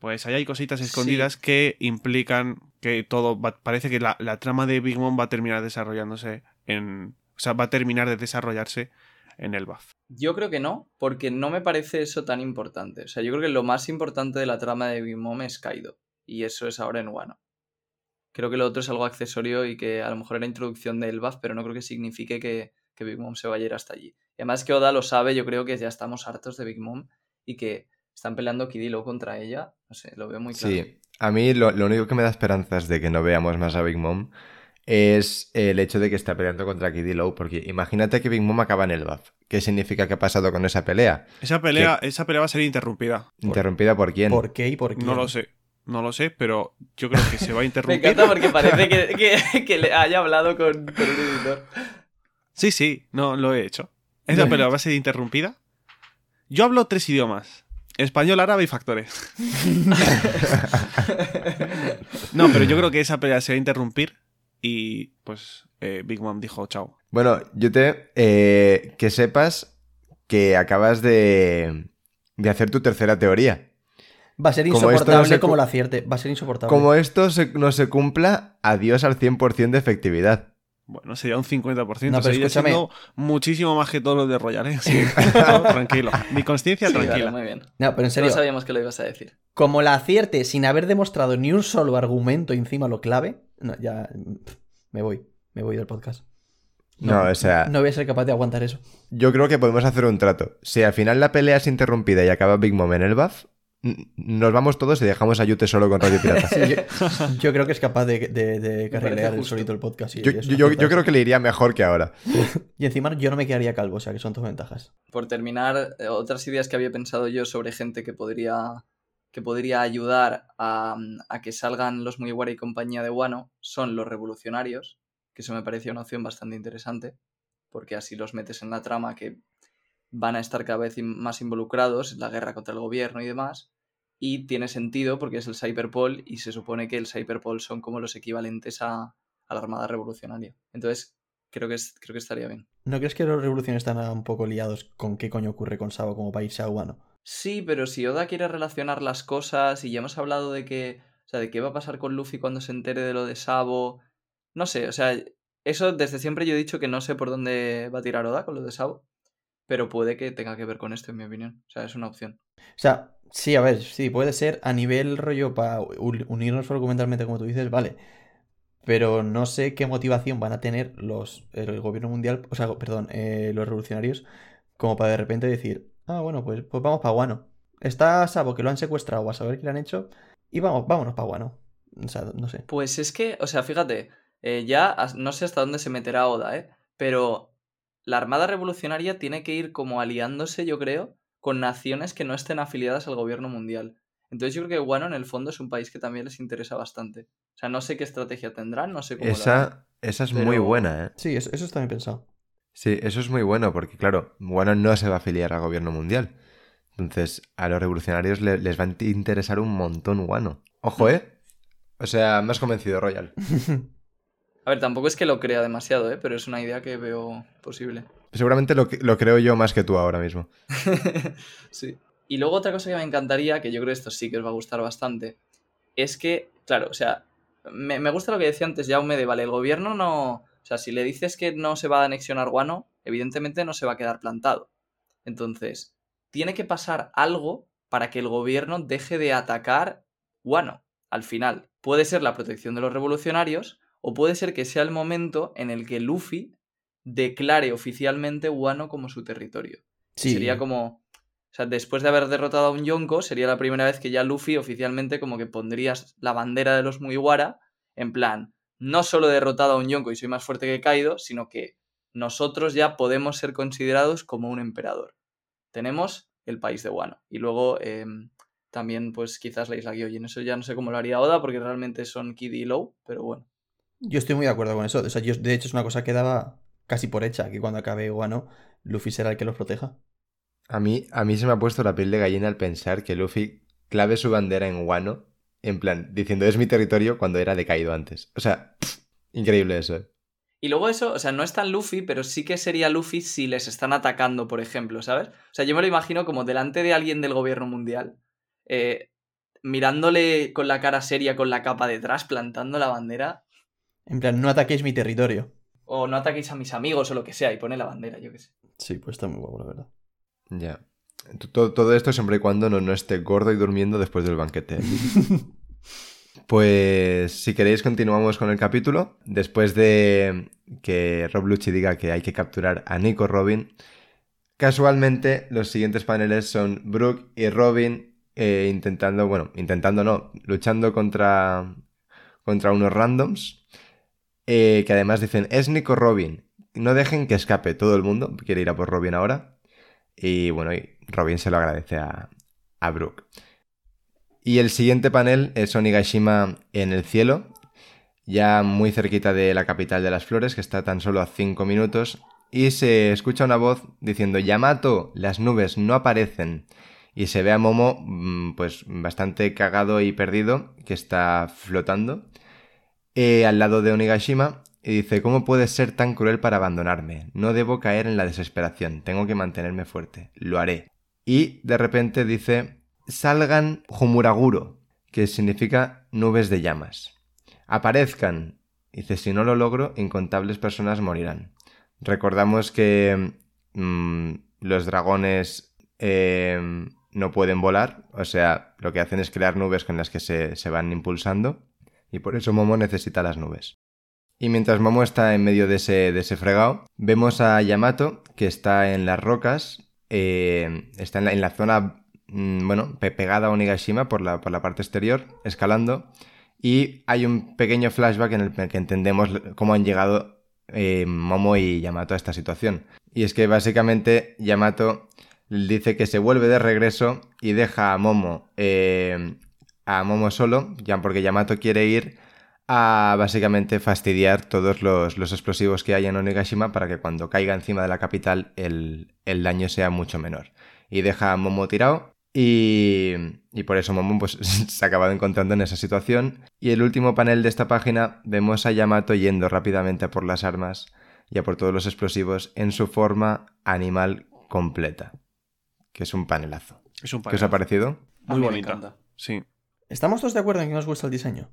[0.00, 0.86] Pues ahí hay cositas Sí.
[0.86, 3.40] escondidas que implican que todo...
[3.40, 7.16] va- parece que la, la trama de Big Mom va a terminar desarrollándose en...
[7.36, 8.90] O sea, va a terminar de desarrollarse
[9.38, 9.94] en el BAF.
[10.08, 13.04] Yo creo que no, porque no me parece eso tan importante.
[13.04, 15.58] O sea, yo creo que lo más importante de la trama de Big Mom es
[15.58, 15.98] Kaido.
[16.26, 17.40] Y eso es ahora en Wano.
[18.32, 21.18] Creo que lo otro es algo accesorio y que a lo mejor era introducción del
[21.20, 23.94] buff, pero no creo que signifique que, que Big Mom se vaya a ir hasta
[23.94, 24.14] allí.
[24.36, 27.08] Y además que Oda lo sabe, yo creo que ya estamos hartos de Big Mom
[27.44, 29.74] y que están peleando Kid y contra ella.
[29.88, 30.74] No sé, lo veo muy claro.
[30.74, 33.76] Sí, a mí lo, lo único que me da esperanzas de que no veamos más
[33.76, 34.30] a Big Mom
[34.86, 38.58] es el hecho de que está peleando contra Kid Low, porque imagínate que Big Mom
[38.58, 39.30] acaba en el buff.
[39.46, 41.26] ¿Qué significa que ha pasado con esa pelea?
[41.40, 43.32] Esa pelea, esa pelea va a ser interrumpida.
[43.40, 44.30] ¿Interrumpida por quién?
[44.32, 45.04] ¿Por qué y por qué?
[45.04, 45.50] No lo sé.
[45.86, 47.98] No lo sé, pero yo creo que se va a Me interrumpir.
[48.10, 49.14] encanta porque parece que,
[49.52, 51.66] que- que le haya hablado con, con un editor.
[52.52, 53.90] Sí, sí, no, lo he hecho.
[54.26, 55.56] Esa pelea va a ser interrumpida.
[56.48, 57.64] Yo hablo tres idiomas.
[58.00, 59.08] Español, árabe y factores.
[62.32, 64.16] No, pero yo creo que esa pelea se va a interrumpir
[64.62, 66.96] y pues eh, Big Mom dijo chao.
[67.10, 68.10] Bueno, yo te...
[68.14, 69.76] eh, que sepas
[70.26, 71.86] que acabas de,
[72.36, 73.70] de hacer tu tercera teoría.
[74.44, 76.00] Va a ser Como no insoportable se como cu- lo acierte.
[76.02, 76.68] Va a ser insoportable.
[76.74, 80.49] Como esto se- no se cumpla, adiós al 100% de efectividad.
[80.92, 81.76] Bueno, sería un 50%.
[81.76, 82.70] No, pero sería escúchame.
[82.70, 84.78] siendo muchísimo más que todo lo de Royal, ¿eh?
[84.82, 85.02] Sí.
[85.34, 86.10] No, tranquilo.
[86.32, 87.16] Mi conciencia Sí, tranquila.
[87.16, 87.60] claro, muy bien.
[87.78, 89.38] No, pero en No serio, sabíamos que lo ibas a decir.
[89.54, 94.08] como la acierte sin haber demostrado ni un solo argumento encima lo clave, no, ya
[94.90, 95.22] me voy.
[95.54, 96.24] Me voy del podcast.
[96.98, 98.78] No, o sea, No voy a ser capaz de aguantar eso.
[99.10, 100.58] yo creo que podemos hacer un trato.
[100.62, 103.44] Si al final la pelea es interrumpida y acaba Big Mom en el buff,
[103.82, 106.48] nos vamos todos y dejamos a Yute solo con Radio Pirata.
[106.48, 110.16] Sí, yo, yo creo que es capaz de, de, de carrilear el solito el podcast.
[110.16, 112.12] y Yo, eso yo- yo- acepta yo creo que le iría mejor que ahora.
[112.78, 114.92] Y encima yo no me quedaría calvo, o sea que son tus ventajas.
[115.10, 118.84] Por terminar, eh, otras ideas que había pensado yo sobre gente que podría,
[119.32, 120.96] que podría ayudar a,
[121.28, 124.98] a que salgan los Mugiwara y compañía de Wano son los revolucionarios,
[125.34, 127.16] que eso me parecía una opción bastante interesante,
[127.70, 129.38] porque así los metes en la trama que
[130.10, 133.72] van a estar cada vez más involucrados en la guerra contra el gobierno y demás.
[134.18, 138.00] Y tiene sentido porque es el Cyberpol y se supone que el Cyberpol son como
[138.00, 139.14] los equivalentes a,
[139.48, 140.54] a la Armada Revolucionaria.
[140.72, 141.16] Entonces,
[141.50, 142.68] creo que, es, creo que estaría bien.
[142.84, 146.14] ¿No crees que los revoluciones están un poco liados con qué coño ocurre con Sabo
[146.14, 146.98] como a Wano?
[147.22, 151.28] Sí, pero si Oda quiere relacionar las cosas y ya hemos hablado de que, o
[151.28, 154.00] sea, de qué va a pasar con Luffy cuando se entere de lo de Sabo,
[154.54, 155.14] no sé, o sea,
[155.64, 158.44] eso desde siempre yo he dicho que no sé por dónde va a tirar Oda
[158.44, 159.04] con lo de Sabo,
[159.70, 162.08] pero puede que tenga que ver con esto en mi opinión, o sea, es una
[162.08, 162.40] opción.
[162.56, 167.38] O sea, sí, a ver, sí, puede ser a nivel rollo para unirnos argumentalmente como
[167.38, 167.96] tú dices, vale.
[168.84, 173.06] Pero no sé qué motivación van a tener los el gobierno mundial, o sea, perdón,
[173.12, 174.24] eh, los revolucionarios,
[174.76, 177.46] como para de repente decir, ah, bueno, pues, pues vamos para Guano.
[177.80, 180.10] Está Sabo que lo han secuestrado a saber qué le han hecho
[180.50, 181.60] y vamos, vámonos para Guano.
[182.04, 182.64] O sea, no sé.
[182.66, 184.10] Pues es que, o sea, fíjate,
[184.42, 186.70] eh, ya no sé hasta dónde se meterá Oda, ¿eh?
[186.96, 187.49] Pero
[188.10, 192.58] la Armada Revolucionaria tiene que ir como aliándose, yo creo, con naciones que no estén
[192.58, 193.96] afiliadas al gobierno mundial.
[194.30, 196.76] Entonces yo creo que Guano en el fondo es un país que también les interesa
[196.76, 197.22] bastante.
[197.54, 199.30] O sea, no sé qué estrategia tendrán, no sé cómo.
[199.30, 201.10] Esa, esa es muy buena, ¿eh?
[201.16, 202.26] Sí, eso, eso está bien pensado.
[202.72, 205.90] Sí, eso es muy bueno porque, claro, Wano no se va a afiliar al gobierno
[205.90, 206.36] mundial.
[206.96, 210.62] Entonces, a los revolucionarios le- les va a interesar un montón Wano.
[210.80, 211.40] Ojo, ¿eh?
[211.98, 213.34] O sea, me has convencido, Royal.
[214.64, 216.18] A ver, tampoco es que lo crea demasiado, ¿eh?
[216.20, 218.04] Pero es una idea que veo posible.
[218.32, 220.48] Seguramente lo, lo creo yo más que tú ahora mismo.
[221.70, 221.98] sí.
[222.28, 224.44] Y luego otra cosa que me encantaría, que yo creo que esto sí que os
[224.44, 225.38] va a gustar bastante,
[225.96, 227.24] es que, claro, o sea,
[227.72, 230.32] me, me gusta lo que decía antes Jaume de, vale, el gobierno no...
[230.32, 233.86] O sea, si le dices que no se va a anexionar Guano, evidentemente no se
[233.86, 234.70] va a quedar plantado.
[235.24, 235.96] Entonces,
[236.30, 240.04] tiene que pasar algo para que el gobierno deje de atacar
[240.44, 241.68] Guano al final.
[241.80, 245.70] Puede ser la protección de los revolucionarios o puede ser que sea el momento en
[245.70, 246.56] el que Luffy
[247.04, 249.78] declare oficialmente Guano como su territorio.
[250.16, 250.32] Sí.
[250.32, 251.02] Sería como...
[251.52, 254.22] O sea, después de haber derrotado a un Yonko, sería la primera vez que ya
[254.22, 257.58] Luffy oficialmente como que pondrías la bandera de los Mugiwara
[257.96, 261.18] en plan, no solo he derrotado a un Yonko y soy más fuerte que Kaido,
[261.18, 261.76] sino que
[262.14, 265.14] nosotros ya podemos ser considerados como un emperador.
[265.72, 267.20] Tenemos el país de Guano.
[267.28, 268.06] Y luego eh,
[268.70, 270.24] también, pues quizás la isla Gyojin.
[270.24, 273.22] Eso ya no sé cómo lo haría Oda, porque realmente son Kid y Low, pero
[273.22, 273.46] bueno.
[274.00, 275.00] Yo estoy muy de acuerdo con eso.
[275.00, 277.78] O sea, yo, de hecho, es una cosa que daba casi por hecha, que cuando
[277.78, 278.48] acabe Guano,
[278.82, 279.98] Luffy será el que los proteja.
[280.68, 283.16] A mí, a mí se me ha puesto la piel de gallina al pensar que
[283.16, 285.26] Luffy clave su bandera en Guano,
[285.62, 288.32] en plan, diciendo es mi territorio cuando era decaído antes.
[288.34, 288.98] O sea, pff,
[289.32, 289.96] increíble eso.
[289.96, 290.10] ¿eh?
[290.60, 293.46] Y luego eso, o sea, no es tan Luffy, pero sí que sería Luffy si
[293.46, 295.28] les están atacando, por ejemplo, ¿sabes?
[295.28, 298.16] O sea, yo me lo imagino como delante de alguien del gobierno mundial,
[298.66, 299.10] eh,
[299.62, 303.44] mirándole con la cara seria, con la capa detrás, plantando la bandera,
[304.10, 305.52] En plan, no ataquéis mi territorio.
[305.86, 308.30] o no ataquéis a mis amigos o lo que sea, y pone la bandera, yo
[308.30, 308.50] qué sé.
[308.78, 309.88] Sí, pues está muy guapo, la verdad.
[310.50, 310.80] Ya.
[311.52, 314.78] Todo, todo esto siempre y cuando no, no esté gordo y durmiendo después del banquete.
[316.46, 319.18] Pues si queréis continuamos con el capítulo.
[319.24, 320.50] Después de
[320.82, 323.72] que Rob Lucci diga que hay que capturar a Nico Robin,
[324.56, 331.74] casualmente los siguientes paneles son Brooke y Robin eh, intentando, bueno, intentando no, luchando contra,
[332.42, 333.59] contra unos randoms
[334.52, 336.42] eh, que además dicen, es Nico Robin,
[336.74, 339.60] no dejen que escape todo el mundo, quiere ir a por Robin ahora.
[340.16, 340.72] Y bueno,
[341.06, 342.30] Robin se lo agradece a,
[342.80, 343.22] a Brooke.
[344.42, 347.46] Y el siguiente panel es Onigashima en el cielo,
[348.26, 351.64] ya muy cerquita de la capital de las flores, que está tan solo a 5
[351.64, 356.66] minutos, y se escucha una voz diciendo Yamato, las nubes no aparecen.
[357.14, 362.24] Y se ve a Momo mm, pues bastante cagado y perdido, que está flotando,
[363.14, 367.30] eh, al lado de Onigashima, y dice, ¿cómo puedes ser tan cruel para abandonarme?
[367.34, 370.90] No debo caer en la desesperación, tengo que mantenerme fuerte, lo haré.
[371.24, 377.14] Y de repente dice, salgan Humuraguro, que significa nubes de llamas.
[377.66, 378.58] Aparezcan.
[378.92, 381.52] Dice, si no lo logro, incontables personas morirán.
[382.00, 383.34] Recordamos que
[383.74, 389.84] mm, los dragones eh, no pueden volar, o sea, lo que hacen es crear nubes
[389.84, 391.62] con las que se, se van impulsando,
[392.10, 393.78] y por eso Momo necesita las nubes.
[394.38, 398.46] Y mientras Momo está en medio de ese, de ese fregado, vemos a Yamato, que
[398.46, 403.48] está en las rocas, eh, está en la, en la zona mm, bueno, pe- pegada
[403.48, 406.06] a Onigashima por la, por la parte exterior, escalando.
[406.62, 411.80] Y hay un pequeño flashback en el que entendemos cómo han llegado eh, Momo y
[411.80, 412.84] Yamato a esta situación.
[413.12, 415.08] Y es que básicamente Yamato
[415.48, 419.34] dice que se vuelve de regreso y deja a Momo, eh,
[419.98, 422.18] a Momo solo, ya porque Yamato quiere ir
[422.68, 427.54] a básicamente fastidiar todos los, los explosivos que hay en Onigashima para que cuando caiga
[427.54, 430.52] encima de la capital el, el daño sea mucho menor.
[430.88, 433.14] Y deja a Momo tirado y,
[433.52, 436.40] y por eso Momo pues, se ha acabado encontrando en esa situación.
[436.60, 440.44] Y el último panel de esta página vemos a Yamato yendo rápidamente a por las
[440.44, 440.86] armas
[441.28, 445.12] y a por todos los explosivos en su forma animal completa.
[445.92, 446.80] Que es un panelazo.
[447.02, 447.50] Es un ¿Qué os ha panelazo.
[447.50, 447.98] parecido?
[448.26, 448.96] Muy bonita.
[449.16, 449.42] Sí.
[449.90, 451.50] ¿Estamos todos de acuerdo en que nos gusta el diseño?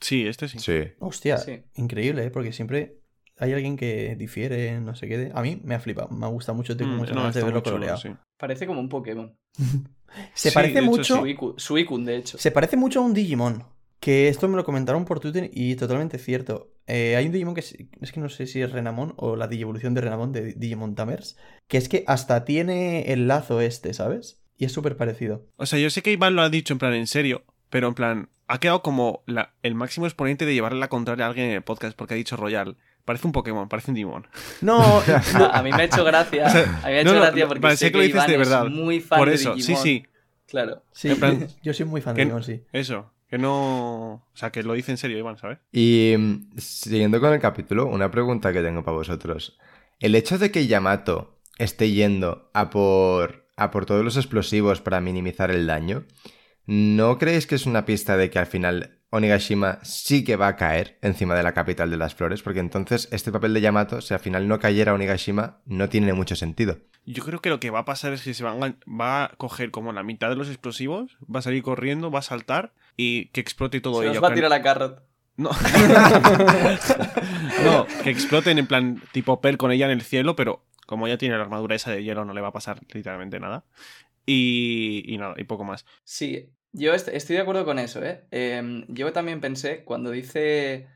[0.00, 0.58] Sí, este sí.
[0.58, 0.92] Sí.
[1.00, 1.62] Hostia, Sí.
[1.74, 2.30] increíble, ¿eh?
[2.30, 3.00] Porque siempre
[3.38, 5.18] hay alguien que difiere, no sé qué.
[5.18, 7.34] de- A mí me ha flipado, me ha gustado mucho, tengo Mm, muchas no, ganas
[7.34, 7.98] de verlo coloreado.
[7.98, 8.10] sí.
[8.38, 9.36] Parece como un Pokémon.
[10.34, 11.16] Se Sí, parece de hecho, mucho.
[11.18, 12.38] Suicune, Suicune, de hecho.
[12.38, 13.64] Se parece mucho a un Digimon.
[13.98, 16.70] Que esto me lo comentaron por Twitter y totalmente cierto.
[16.86, 19.48] Eh, hay un Digimon que es, es que no sé si es Renamon o la
[19.48, 21.36] Digivolución de Renamon de Digimon Tamers.
[21.66, 24.42] Que es que hasta tiene el lazo este, ¿sabes?
[24.56, 25.46] Y es súper parecido.
[25.56, 27.44] O sea, yo sé que Iván lo ha dicho en plan en serio,
[27.76, 31.28] pero en plan, ha quedado como la- el máximo exponente de llevarle la contraria a
[31.28, 32.78] alguien en el podcast porque ha dicho Royal.
[33.04, 34.26] Parece un Pokémon, parece un Digimon.
[34.62, 34.80] No,
[35.52, 36.46] A mí me ha hecho gracia.
[36.46, 38.30] O sea, a mí me ha hecho no, gracia porque sé que lo dices Iván
[38.30, 38.64] de verdad.
[38.66, 39.82] es muy fan Por de eso, sí, Digimon.
[39.82, 40.06] sí,
[40.46, 40.82] Claro.
[40.92, 42.62] sí, plan- yo soy muy fan de Digimon, sí.
[42.72, 43.12] eso.
[43.28, 44.12] Que no.
[44.14, 45.58] O sea, que lo dice en serio, Iván, ¿sabes?
[45.70, 49.58] Y mm, siguiendo con el capítulo, una pregunta que tengo para vosotros.
[50.00, 55.00] El hecho de que Yamato esté yendo a por, a por todos los explosivos para
[55.02, 56.04] minimizar el daño,
[56.66, 60.56] ¿no creéis que es una pista de que al final Onigashima sí que va a
[60.56, 64.14] caer encima de la capital de las flores, porque entonces este papel de Yamato, si
[64.14, 66.78] al final no cayera Onigashima, no tiene mucho sentido.
[67.04, 69.28] Yo creo que lo que va a pasar es que se van a- va a
[69.36, 73.26] coger como la mitad de los explosivos, va a salir corriendo, va a saltar y
[73.26, 74.14] que explote todo Se ello.
[74.14, 75.02] nos va a tirar a Carrot.
[75.36, 75.50] No.
[77.64, 81.18] no, que exploten en plan tipo Pel con ella en el cielo, pero como ya
[81.18, 83.64] tiene la armadura esa de hielo no le va a pasar literalmente nada.
[84.24, 85.84] Y, y nada, y poco más.
[86.04, 88.24] Sí, yo est- estoy de acuerdo con eso, ¿eh?
[88.30, 90.88] Em, yo también pensé, cuando dice,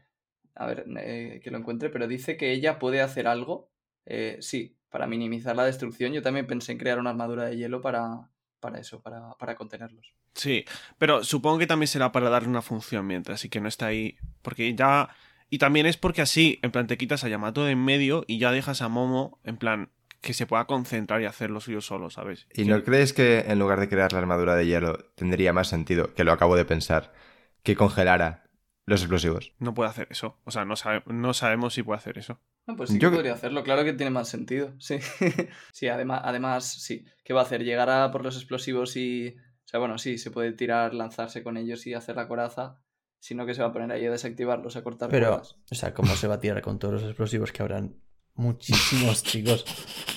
[0.55, 3.71] a ver, eh, que lo encuentre, pero dice que ella puede hacer algo,
[4.07, 7.81] eh, sí, para minimizar la destrucción, yo también pensé en crear una armadura de hielo
[7.81, 10.15] para, para eso, para, para contenerlos.
[10.35, 10.65] Sí,
[10.99, 14.17] pero supongo que también será para darle una función mientras y que no está ahí.
[14.43, 15.09] Porque ya.
[15.49, 18.39] Y también es porque así, en plan, te quitas a Yamato de en medio y
[18.39, 19.91] ya dejas a Momo, en plan,
[20.21, 22.47] que se pueda concentrar y hacer lo suyo solo, ¿sabes?
[22.53, 25.69] ¿Y Que- no crees que en lugar de crear la armadura de hielo tendría más
[25.69, 27.13] sentido, que lo acabo de pensar,
[27.63, 28.45] que congelara
[28.87, 29.53] los explosivos?
[29.59, 30.39] no puede hacer eso.
[30.45, 32.41] O sea, no, sabe- no sabemos si puede hacer eso.
[32.67, 34.99] Ah, pues sí Yo- que podría hacerlo, claro que tiene más sentido, sí.
[35.73, 37.05] sí, además, además, sí.
[37.25, 37.65] ¿Qué va a hacer?
[37.65, 39.37] ¿Llegar a por los explosivos y...
[39.65, 42.83] O sea, bueno, sí, se puede tirar, lanzarse con ellos y hacer la coraza,
[43.21, 45.57] sino que se va a poner ahí a desactivarlos, a cortar Pero, cuerdas.
[45.71, 47.95] o sea, ¿cómo se va a tirar con todos los explosivos que habrán
[48.35, 49.65] muchísimos, chicos?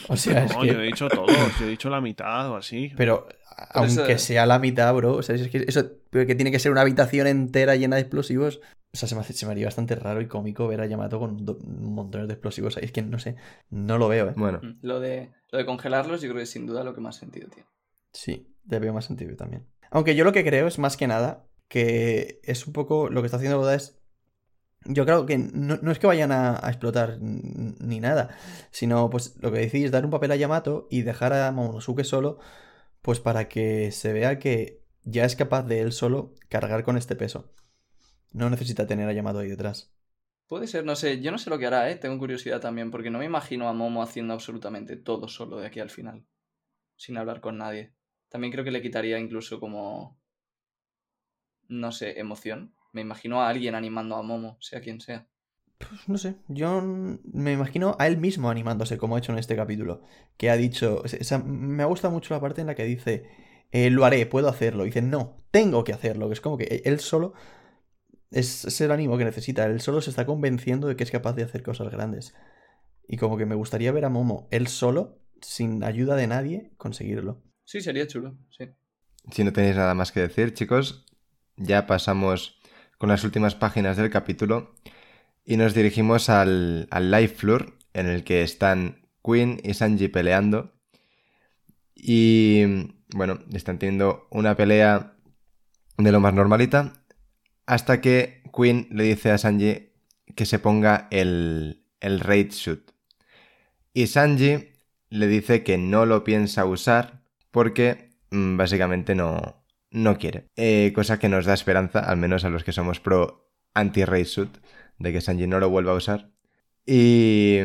[0.08, 0.68] O sea, es No, que...
[0.68, 2.92] yo he dicho todos, yo he dicho la mitad o así.
[2.98, 3.28] Pero
[3.72, 6.72] aunque eso- sea la mitad, bro, o sea, es que eso que tiene que ser
[6.72, 8.62] una habitación entera llena de explosivos.
[8.96, 11.20] O sea, se me, hace- se me haría bastante raro y cómico ver a Yamato
[11.20, 12.86] con do- montones de explosivos ahí.
[12.86, 13.36] Es que no sé,
[13.72, 14.34] no lo veo, ¿eh?
[14.36, 17.02] Bueno, Mm, Lo de, lo de congelarlos yo creo que es sin duda lo que
[17.02, 17.68] más sentido tiene.
[18.14, 19.66] Sí, le veo más sentido también.
[19.90, 23.26] Aunque yo lo que creo es más que nada que es un poco lo que
[23.26, 24.00] está haciendo Oda es.
[24.86, 28.36] Yo creo que no, no es que vayan a, explotar ni nada,
[28.72, 32.40] sino pues lo que decís, dar un papel a Yamato y dejar a Momonosuke solo,
[33.02, 37.16] pues para que se vea que ya es capaz de él solo cargar con este
[37.16, 37.54] peso.
[38.32, 39.94] No necesita tener a Yamato ahí detrás.
[40.48, 41.96] Puede ser, no sé, yo no sé lo que hará, ¿eh?
[41.96, 45.80] Tengo curiosidad también, porque no me imagino a Momo haciendo absolutamente todo solo de aquí
[45.80, 46.26] al final,
[46.96, 47.94] sin hablar con nadie.
[48.30, 50.20] También creo que le quitaría incluso como,
[51.68, 52.76] no sé, emoción.
[52.94, 55.28] Me imagino a alguien animando a Momo, sea quien sea.
[55.78, 59.56] Pues no sé, yo me imagino a él mismo animándose, como ha hecho en este
[59.56, 60.02] capítulo,
[60.38, 63.30] que ha dicho, o sea, me gusta mucho la parte en la que dice,
[63.72, 66.82] eh, lo haré, puedo hacerlo, y dice, no, tengo que hacerlo, que es como que
[66.86, 67.34] él solo
[68.32, 71.34] es, es el ánimo que necesita, él solo se está convenciendo de que es capaz
[71.34, 72.36] de hacer cosas grandes.
[73.08, 77.42] Y como que me gustaría ver a Momo, él solo, sin ayuda de nadie, conseguirlo.
[77.66, 78.70] Sí, sería chulo, sí.
[79.32, 81.06] si no tenéis nada más que decir, chicos,
[81.58, 82.60] ya pasamos
[83.04, 84.76] con las últimas páginas del capítulo
[85.44, 90.72] y nos dirigimos al, al live floor en el que están Queen y Sanji peleando.
[91.94, 92.64] Y
[93.14, 95.18] bueno, están teniendo una pelea
[95.98, 96.94] de lo más normalita
[97.66, 99.90] hasta que Queen le dice a Sanji
[100.34, 102.90] que se ponga el, el raid suit.
[103.94, 104.70] Y Sanji
[105.10, 109.63] le dice que no lo piensa usar porque mm, básicamente no,
[109.94, 110.50] no quiere.
[110.58, 114.58] Eh, cosa que nos da esperanza, al menos a los que somos pro anti-raid suit,
[115.00, 116.32] de que Sanji no lo vuelva a usar.
[116.86, 117.60] Y,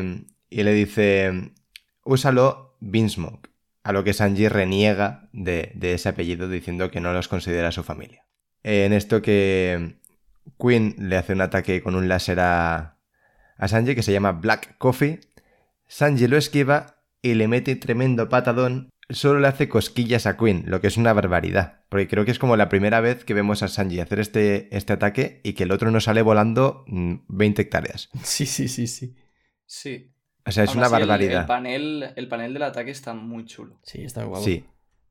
[0.49, 1.51] y le dice,
[2.05, 3.49] úsalo Beansmoke.
[3.83, 7.83] A lo que Sanji reniega de, de ese apellido diciendo que no los considera su
[7.83, 8.25] familia.
[8.63, 9.99] Eh, en esto que
[10.59, 12.97] Queen le hace un ataque con un láser a,
[13.57, 15.21] a Sanji que se llama Black Coffee.
[15.87, 18.89] Sanji lo esquiva y le mete tremendo patadón.
[19.09, 21.78] Solo le hace cosquillas a Queen, lo que es una barbaridad.
[21.89, 24.93] Porque creo que es como la primera vez que vemos a Sanji hacer este, este
[24.93, 28.09] ataque y que el otro no sale volando mm, 20 hectáreas.
[28.23, 29.15] Sí, sí, sí, sí.
[29.65, 30.13] Sí.
[30.45, 31.41] O sea, es Aún una el- barbaridad.
[31.41, 33.79] El, panel, el panel del ataque está muy chulo.
[33.83, 34.43] Sí, está guapo.
[34.43, 34.65] Sí,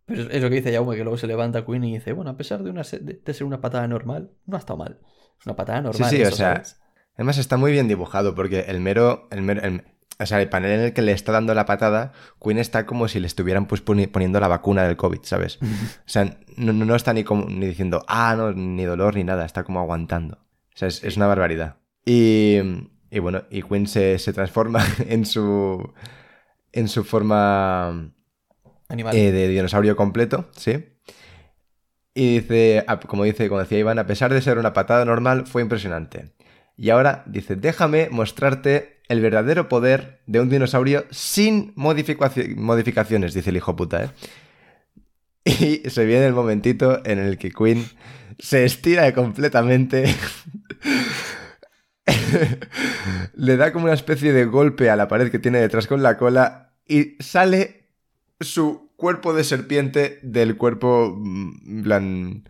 [0.06, 2.36] Pero es- lo que dice Jaume, que luego se levanta Queen y dice, bueno, a
[2.36, 5.00] pesar de, una, de, de ser una patada normal, no ha estado mal.
[5.38, 6.10] Es una patada normal.
[6.10, 6.80] sí, o eso, sea, ¿sabes?
[7.14, 9.82] Además está muy bien dibujado porque el mero, el mero- el-
[10.20, 12.12] o sea, el panel en el que le está dando la patada,
[12.42, 15.58] Queen está como si le estuvieran pues, poni- poniendo la vacuna del COVID, ¿sabes?
[15.62, 15.66] O
[16.06, 19.62] sea, no, no- está ni, como, ni diciendo, ah, no, ni dolor ni nada, está
[19.64, 20.36] como aguantando.
[20.38, 21.76] O sea, es, es una barbaridad.
[22.04, 22.58] Y,
[23.10, 25.92] y bueno, y Queen se, se transforma en su,
[26.72, 28.10] en su forma
[28.88, 29.14] Animal.
[29.16, 30.84] eh, de dinosaurio completo, sí.
[32.14, 35.62] Y dice, como dice, como decía Iván, a pesar de ser una patada normal, fue
[35.62, 36.32] impresionante.
[36.78, 43.50] Y ahora dice, déjame mostrarte el verdadero poder de un dinosaurio sin modificaci- modificaciones, dice
[43.50, 44.10] el hijo puta, ¿eh?
[45.84, 47.84] Y se viene el momentito en el que Queen
[48.38, 50.04] se estira completamente.
[53.34, 56.16] Le da como una especie de golpe a la pared que tiene detrás con la
[56.16, 57.88] cola y sale
[58.40, 62.42] su cuerpo de serpiente del cuerpo, mm,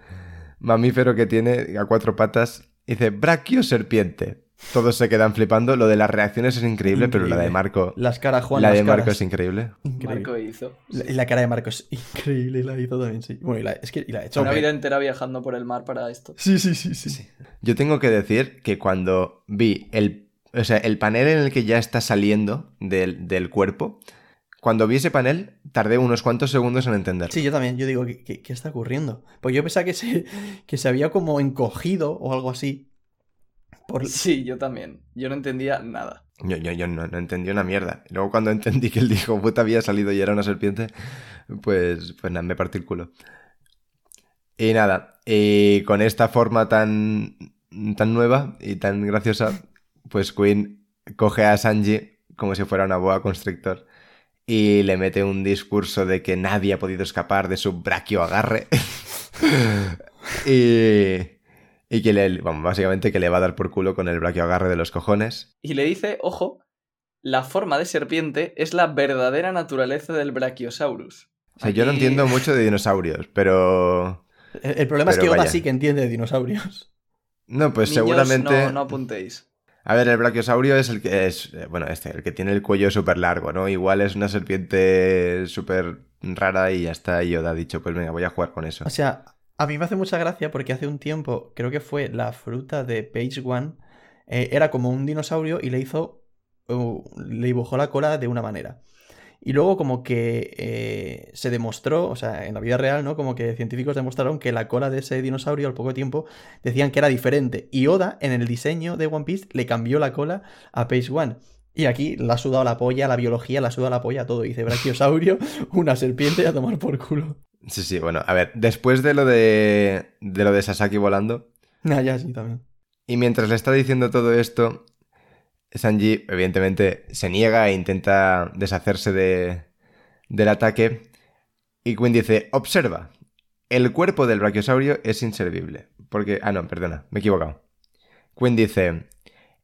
[0.61, 2.68] mamífero que tiene a cuatro patas.
[2.89, 4.45] Dice, braquio serpiente.
[4.73, 5.77] Todos se quedan flipando.
[5.77, 7.49] Lo de las reacciones es increíble, pero la de.
[7.49, 7.93] Marco.
[7.97, 8.61] Las caras, Juan.
[8.63, 9.17] la las de Marco caras.
[9.17, 9.71] es increíble.
[9.85, 10.15] Increíble.
[10.17, 10.73] Marco hizo.
[10.89, 13.39] La, la cara de Marco es increíble, la hizo también, sí.
[13.41, 14.43] Bueno, y la, es que y la ha hecho.
[14.43, 16.35] Una vida entera viajando por el mar para esto.
[16.37, 17.29] Sí, sí, sí, sí.
[17.63, 21.65] Yo tengo que decir que cuando vi el, o sea, el panel en el que
[21.65, 24.01] ya está saliendo del, del cuerpo,
[24.61, 27.33] cuando vi ese panel, tardé unos cuantos segundos en entenderlo.
[27.33, 27.77] Sí, yo también.
[27.77, 29.25] Yo digo, ¿qué, qué, qué está ocurriendo?
[29.41, 30.25] Pues yo pensaba que se,
[30.67, 32.91] que se había como encogido o algo así.
[33.87, 34.07] Por...
[34.07, 35.01] Sí, yo también.
[35.15, 36.25] Yo no entendía nada.
[36.41, 38.05] Yo, yo, yo no, no entendí una mierda.
[38.11, 40.89] Luego cuando entendí que el hijo puta había salido y era una serpiente,
[41.63, 43.13] pues, pues nada, me partí el culo.
[44.57, 47.37] Y nada, y con esta forma tan,
[47.97, 49.63] tan nueva y tan graciosa,
[50.09, 50.85] pues Queen
[51.17, 53.87] coge a Sanji como si fuera una boa constrictor
[54.49, 58.67] y le mete un discurso de que nadie ha podido escapar de su braquio agarre.
[60.47, 61.19] y,
[61.95, 64.45] y que le, bueno, básicamente que le va a dar por culo con el braquio
[64.45, 65.59] agarre de los cojones.
[65.61, 66.63] Y le dice, ojo,
[67.21, 71.29] la forma de serpiente es la verdadera naturaleza del Brachiosaurus.
[71.57, 74.27] O sea, yo no entiendo mucho de dinosaurios, pero...
[74.63, 75.51] El, el problema es que Oda vaya.
[75.51, 76.91] sí que entiende de dinosaurios.
[77.47, 78.65] No, pues Niños, seguramente...
[78.65, 79.48] No, no apuntéis.
[79.89, 81.55] A ver, el brachiosaurio es el que es...
[81.55, 83.69] eh, Bueno, este, el que tiene el cuello súper largo, ¿no?
[83.69, 87.25] Igual es una serpiente súper rara y ya está.
[87.25, 88.85] Y Yoda ha dicho, pues venga, voy a jugar con eso.
[88.87, 89.25] O sea,
[89.57, 92.85] a mí me hace mucha gracia porque hace un tiempo, creo que fue la fruta
[92.85, 93.73] de Page One,
[94.27, 96.23] eh, era como un dinosaurio y le hizo.
[96.69, 98.83] le dibujó la cola de una manera.
[99.41, 103.15] Y luego, como que eh, se demostró, o sea, en la vida real, ¿no?
[103.17, 106.27] Como que científicos demostraron que la cola de ese dinosaurio al poco tiempo
[106.65, 107.69] decían que era diferente.
[107.71, 111.37] Y Oda, en el diseño de One Piece, le cambió la cola a Page One.
[111.75, 114.43] Y aquí le ha sudado la polla, la biología, le ha sudado la polla todo.
[114.43, 115.39] Dice brachiosaurio,
[115.73, 117.37] una serpiente y a tomar por culo.
[117.69, 121.49] Sí, sí, bueno, a ver, después de lo de, de lo de Sasaki volando,
[121.85, 122.63] Ah, ya, sí, también.
[123.07, 124.85] y mientras le está diciendo todo esto,
[125.73, 129.65] Sanji evidentemente se niega e intenta deshacerse de,
[130.29, 131.11] del ataque.
[131.85, 133.11] Y Quinn dice, observa,
[133.69, 135.89] el cuerpo del brachiosaurio es inservible.
[136.09, 136.41] Porque...
[136.43, 137.63] Ah, no, perdona, me he equivocado.
[138.37, 139.09] Quinn dice,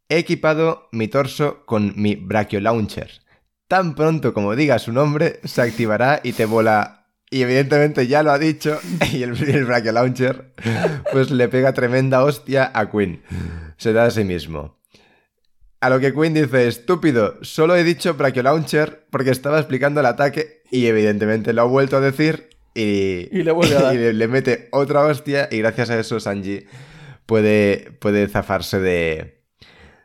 [0.09, 3.23] he equipado mi torso con mi brachiolauncher.
[3.69, 7.01] Tan pronto como diga su nombre, se activará y te vola...
[7.31, 8.79] Y evidentemente ya lo ha dicho,
[9.13, 10.53] y el, el brachiolauncher
[11.11, 13.23] pues le pega tremenda hostia a Quinn.
[13.77, 14.79] Se da a sí mismo.
[15.85, 20.63] A lo que Quinn dice, estúpido, solo he dicho brachiolauncher porque estaba explicando el ataque
[20.71, 23.95] y evidentemente lo ha vuelto a decir y, Y le vuelve a dar.
[23.95, 26.65] y le, le mete otra hostia y gracias a eso Sanji
[27.27, 29.43] puede, puede zafarse de,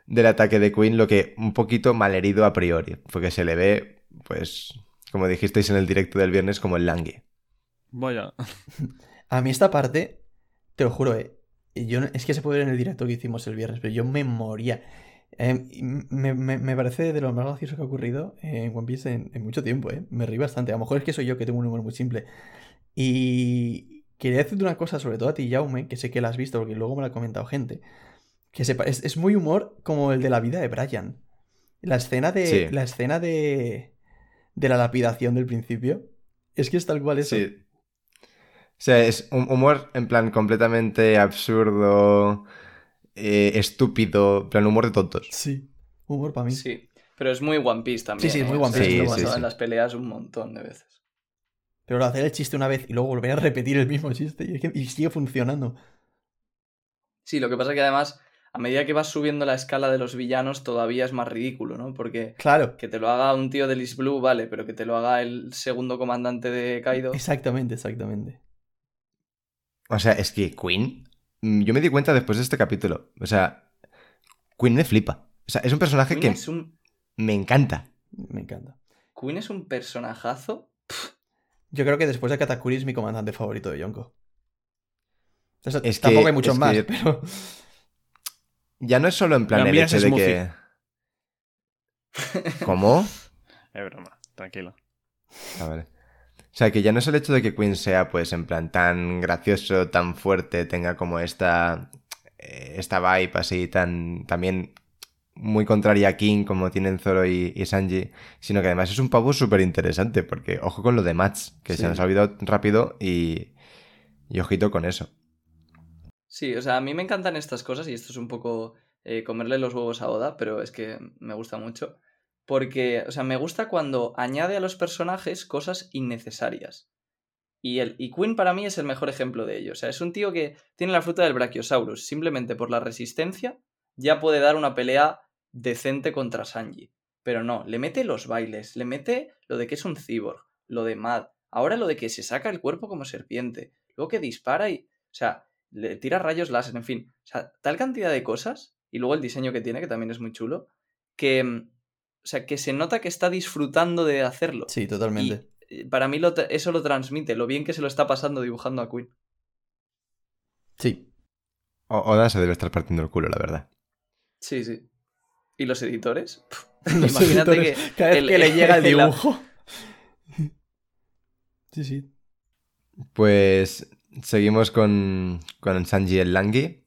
[0.06, 4.02] del ataque de Quinn, lo que un poquito malherido a priori, porque se le ve,
[4.24, 4.74] pues,
[5.12, 7.22] como dijisteis en el directo del viernes, como el langui.
[7.90, 8.34] Vaya.
[9.30, 10.24] A mí esta parte,
[10.76, 11.32] te lo juro, eh,
[11.74, 13.94] yo, no- es que se puede ver en el directo que hicimos el viernes, pero
[13.94, 14.82] yo me moría.
[15.42, 18.86] Eh, y me, me- me parece de lo más gracioso que ha ocurrido en One
[18.86, 20.04] Piece en, en mucho tiempo, ¿eh?
[20.10, 20.72] Me reí bastante.
[20.72, 22.26] A lo mejor es que soy yo que tengo un humor muy simple.
[22.94, 26.36] Y quería decirte una cosa, sobre todo a ti, Jaume, que sé que la has
[26.36, 27.80] visto porque luego me la ha comentado gente.
[28.52, 31.16] Que sepa, es, es muy humor como el de la vida de Brian.
[31.82, 32.46] La escena de.
[32.46, 32.68] Sí.
[32.74, 33.94] La escena de.
[34.54, 36.06] de la lapidación del principio.
[36.56, 37.36] Es que es tal cual eso.
[37.36, 37.58] Sí.
[38.22, 42.44] O sea, es un humor en plan completamente absurdo,
[43.14, 45.28] eh, estúpido, plan humor de tontos.
[45.30, 45.70] Sí,
[46.06, 46.62] humor para mí.
[46.62, 46.90] Sí.
[47.16, 48.20] Pero es muy One Piece también.
[48.20, 48.48] Sí, sí, es ¿eh?
[48.48, 49.36] muy One O sea, Piece, sí, ha sí, sí.
[49.36, 51.02] en las peleas un montón de veces.
[51.86, 54.54] Pero hacer el chiste una vez y luego volver a repetir el mismo chiste y,
[54.54, 55.74] es que- y sigue funcionando.
[57.24, 58.20] Sí, lo que pasa es que además,
[58.52, 61.94] a medida que vas subiendo la escala de los villanos, todavía es más ridículo, ¿no?
[61.94, 64.84] Porque Claro, que te lo haga un tío de Lis Blue, vale, pero que te
[64.86, 67.12] lo haga el segundo comandante de Kaido.
[67.12, 68.40] exactamente, exactamente.
[69.90, 71.04] O sea, es que Queen,
[71.42, 73.12] yo me di cuenta después de este capítulo.
[73.20, 73.70] O sea,
[74.58, 75.26] Queen me flipa.
[75.46, 76.78] O sea, es un personaje Queen que es un,
[77.16, 77.86] me encanta.
[78.10, 78.76] Me encanta.
[79.18, 80.70] Queen es un personajazo.
[81.70, 84.14] Yo creo que después de Katakuri es mi comandante favorito de Yonko.
[85.64, 87.20] O sea, Es que- tampoco hay muchos es más, que- pero.
[88.82, 90.50] Ya no es solo en plan La el hecho de smoothie.
[92.12, 92.50] que...
[92.64, 93.06] ¿Cómo?
[93.74, 94.74] Es broma, tranquilo.
[95.60, 95.86] Ah, vale.
[96.52, 98.72] O sea, que ya no es el hecho de que Queen sea, pues, en plan
[98.72, 101.90] tan gracioso, tan fuerte, tenga como esta.
[102.38, 104.26] eh, esta vibe así, tan.
[104.26, 104.74] también
[105.34, 109.10] muy contraria a King, como tienen Zoro y, y Sanji, sino que además es un
[109.10, 111.78] pavo súper interesante, porque ojo con lo de Mats, que Sí.
[111.78, 113.50] se nos ha olvidado rápido y.
[114.30, 115.10] y ojito con eso.
[116.26, 118.74] Sí, o sea, a mí me encantan estas cosas y esto es un poco
[119.04, 121.98] eh, comerle los huevos a Oda, pero es que me gusta mucho.
[122.50, 126.90] Porque, o sea, me gusta cuando añade a los personajes cosas innecesarias.
[127.62, 129.70] Y, el, y Quinn para mí es el mejor ejemplo de ello.
[129.70, 132.08] O sea, es un tío que tiene la fruta del Brachiosaurus.
[132.08, 133.60] Simplemente por la resistencia
[133.94, 135.20] ya puede dar una pelea
[135.52, 136.90] decente contra Sanji.
[137.22, 140.82] Pero no, le mete los bailes, le mete lo de que es un cyborg, lo
[140.82, 144.70] de Mad, ahora lo de que se saca el cuerpo como serpiente, luego que dispara
[144.70, 144.88] y...
[144.90, 147.14] O sea, le tira rayos láser, en fin.
[147.22, 150.18] O sea, tal cantidad de cosas, y luego el diseño que tiene, que también es
[150.18, 150.66] muy chulo,
[151.14, 151.68] que...
[152.22, 154.66] O sea, que se nota que está disfrutando de hacerlo.
[154.68, 155.48] Sí, totalmente.
[155.68, 158.42] Y, eh, para mí lo eso lo transmite, lo bien que se lo está pasando
[158.42, 159.08] dibujando a Queen.
[160.78, 161.12] Sí.
[161.88, 163.70] O- Oda se debe estar partiendo el culo, la verdad.
[164.40, 164.88] Sí, sí.
[165.56, 166.44] ¿Y los editores?
[166.86, 169.40] Los Imagínate editores, que Cada vez el- que le llega el la- dibujo.
[171.72, 172.10] Sí, sí.
[173.12, 173.88] Pues
[174.22, 176.84] seguimos con, con Sanji el Langui,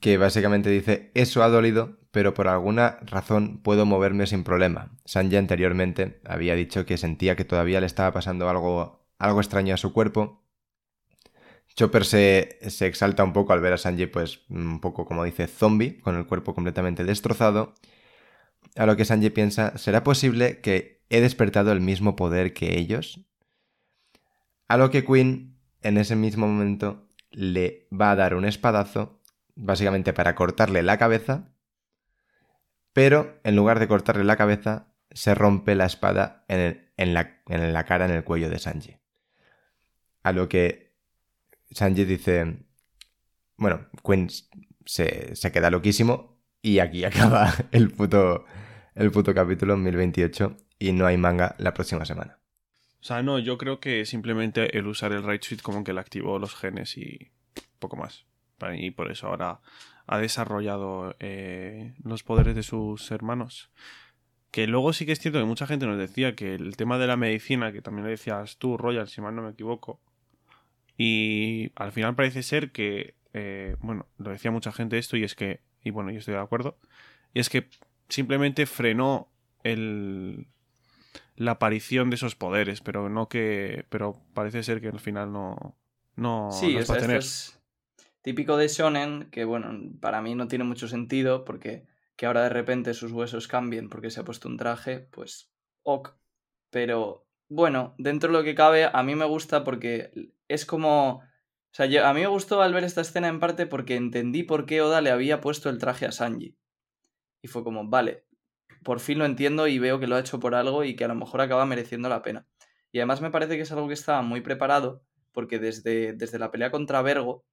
[0.00, 4.90] que básicamente dice, eso ha dolido, pero por alguna razón puedo moverme sin problema.
[5.04, 9.78] Sanji anteriormente había dicho que sentía que todavía le estaba pasando algo, algo extraño a
[9.78, 10.44] su cuerpo.
[11.76, 15.46] Chopper se, se exalta un poco al ver a Sanji, pues un poco como dice,
[15.46, 17.74] zombie, con el cuerpo completamente destrozado.
[18.76, 23.24] A lo que Sanji piensa, ¿será posible que he despertado el mismo poder que ellos?
[24.68, 29.20] A lo que Queen, en ese mismo momento, le va a dar un espadazo,
[29.54, 31.52] básicamente para cortarle la cabeza,
[32.92, 38.12] pero en lugar de cortarle la cabeza, se rompe la espada en, la, cara, en
[38.12, 38.96] el cuello de Sanji.
[40.22, 40.92] A lo que
[41.70, 42.64] Sanji dice,
[43.56, 44.28] bueno, Queen
[44.84, 48.44] se, queda loquísimo y aquí acaba el puto,
[48.94, 52.38] el puto capítulo en 1028 y no hay manga la próxima semana.
[53.00, 56.00] O sea, no, yo creo que simplemente el usar el Right Suit como que le
[56.00, 57.30] activó los genes y
[57.78, 58.26] poco más.
[58.74, 59.60] Y por eso ahora
[60.06, 63.70] ha desarrollado eh, los poderes de sus hermanos.
[64.50, 67.06] Que luego sí que es cierto que mucha gente nos decía que el tema de
[67.06, 70.00] la medicina, que también lo decías tú, Royal, si mal no me equivoco,
[70.96, 75.34] y al final parece ser que, eh, bueno, lo decía mucha gente esto y es
[75.36, 76.76] que, y bueno, yo estoy de acuerdo,
[77.32, 77.68] y es que
[78.08, 79.28] simplemente frenó
[79.62, 80.48] el,
[81.36, 85.76] la aparición de esos poderes, pero no que, pero parece ser que al final no,
[86.16, 87.18] no Sí, los va a tener.
[87.18, 87.59] es
[88.22, 92.50] típico de Shonen, que bueno, para mí no tiene mucho sentido, porque que ahora de
[92.50, 95.50] repente sus huesos cambien porque se ha puesto un traje, pues
[95.82, 96.16] ok.
[96.70, 100.12] Pero bueno, dentro de lo que cabe, a mí me gusta porque
[100.48, 101.22] es como...
[101.72, 104.42] O sea, yo- a mí me gustó al ver esta escena en parte porque entendí
[104.42, 106.56] por qué Oda le había puesto el traje a Sanji.
[107.42, 108.24] Y fue como, vale,
[108.84, 111.08] por fin lo entiendo y veo que lo ha hecho por algo y que a
[111.08, 112.46] lo mejor acaba mereciendo la pena.
[112.92, 116.50] Y además me parece que es algo que estaba muy preparado porque desde, desde la
[116.50, 117.44] pelea contra Vergo,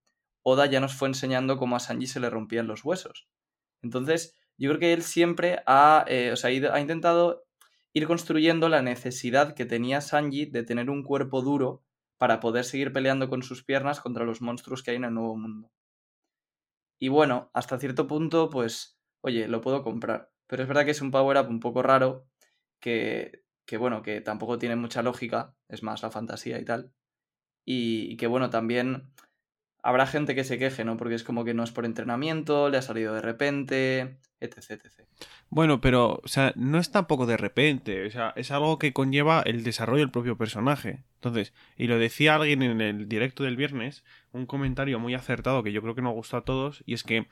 [0.50, 3.28] Oda ya nos fue enseñando cómo a Sanji se le rompían los huesos.
[3.82, 7.44] Entonces, yo creo que él siempre ha, eh, o sea, ha intentado
[7.92, 11.84] ir construyendo la necesidad que tenía Sanji de tener un cuerpo duro
[12.18, 15.36] para poder seguir peleando con sus piernas contra los monstruos que hay en el nuevo
[15.36, 15.70] mundo.
[16.98, 20.32] Y bueno, hasta cierto punto, pues, oye, lo puedo comprar.
[20.48, 22.26] Pero es verdad que es un power-up un poco raro,
[22.80, 26.94] que, que bueno, que tampoco tiene mucha lógica, es más la fantasía y tal.
[27.66, 29.12] Y que bueno, también
[29.88, 30.98] habrá gente que se queje, ¿no?
[30.98, 35.08] Porque es como que no es por entrenamiento, le ha salido de repente, etc, etc.
[35.50, 39.42] Bueno, pero, o sea, no es tampoco de repente, o sea, es algo que conlleva
[39.46, 41.06] el desarrollo del propio personaje.
[41.16, 45.72] Entonces, y lo decía alguien en el directo del viernes, un comentario muy acertado que
[45.72, 47.30] yo creo que nos gustó a todos, y es que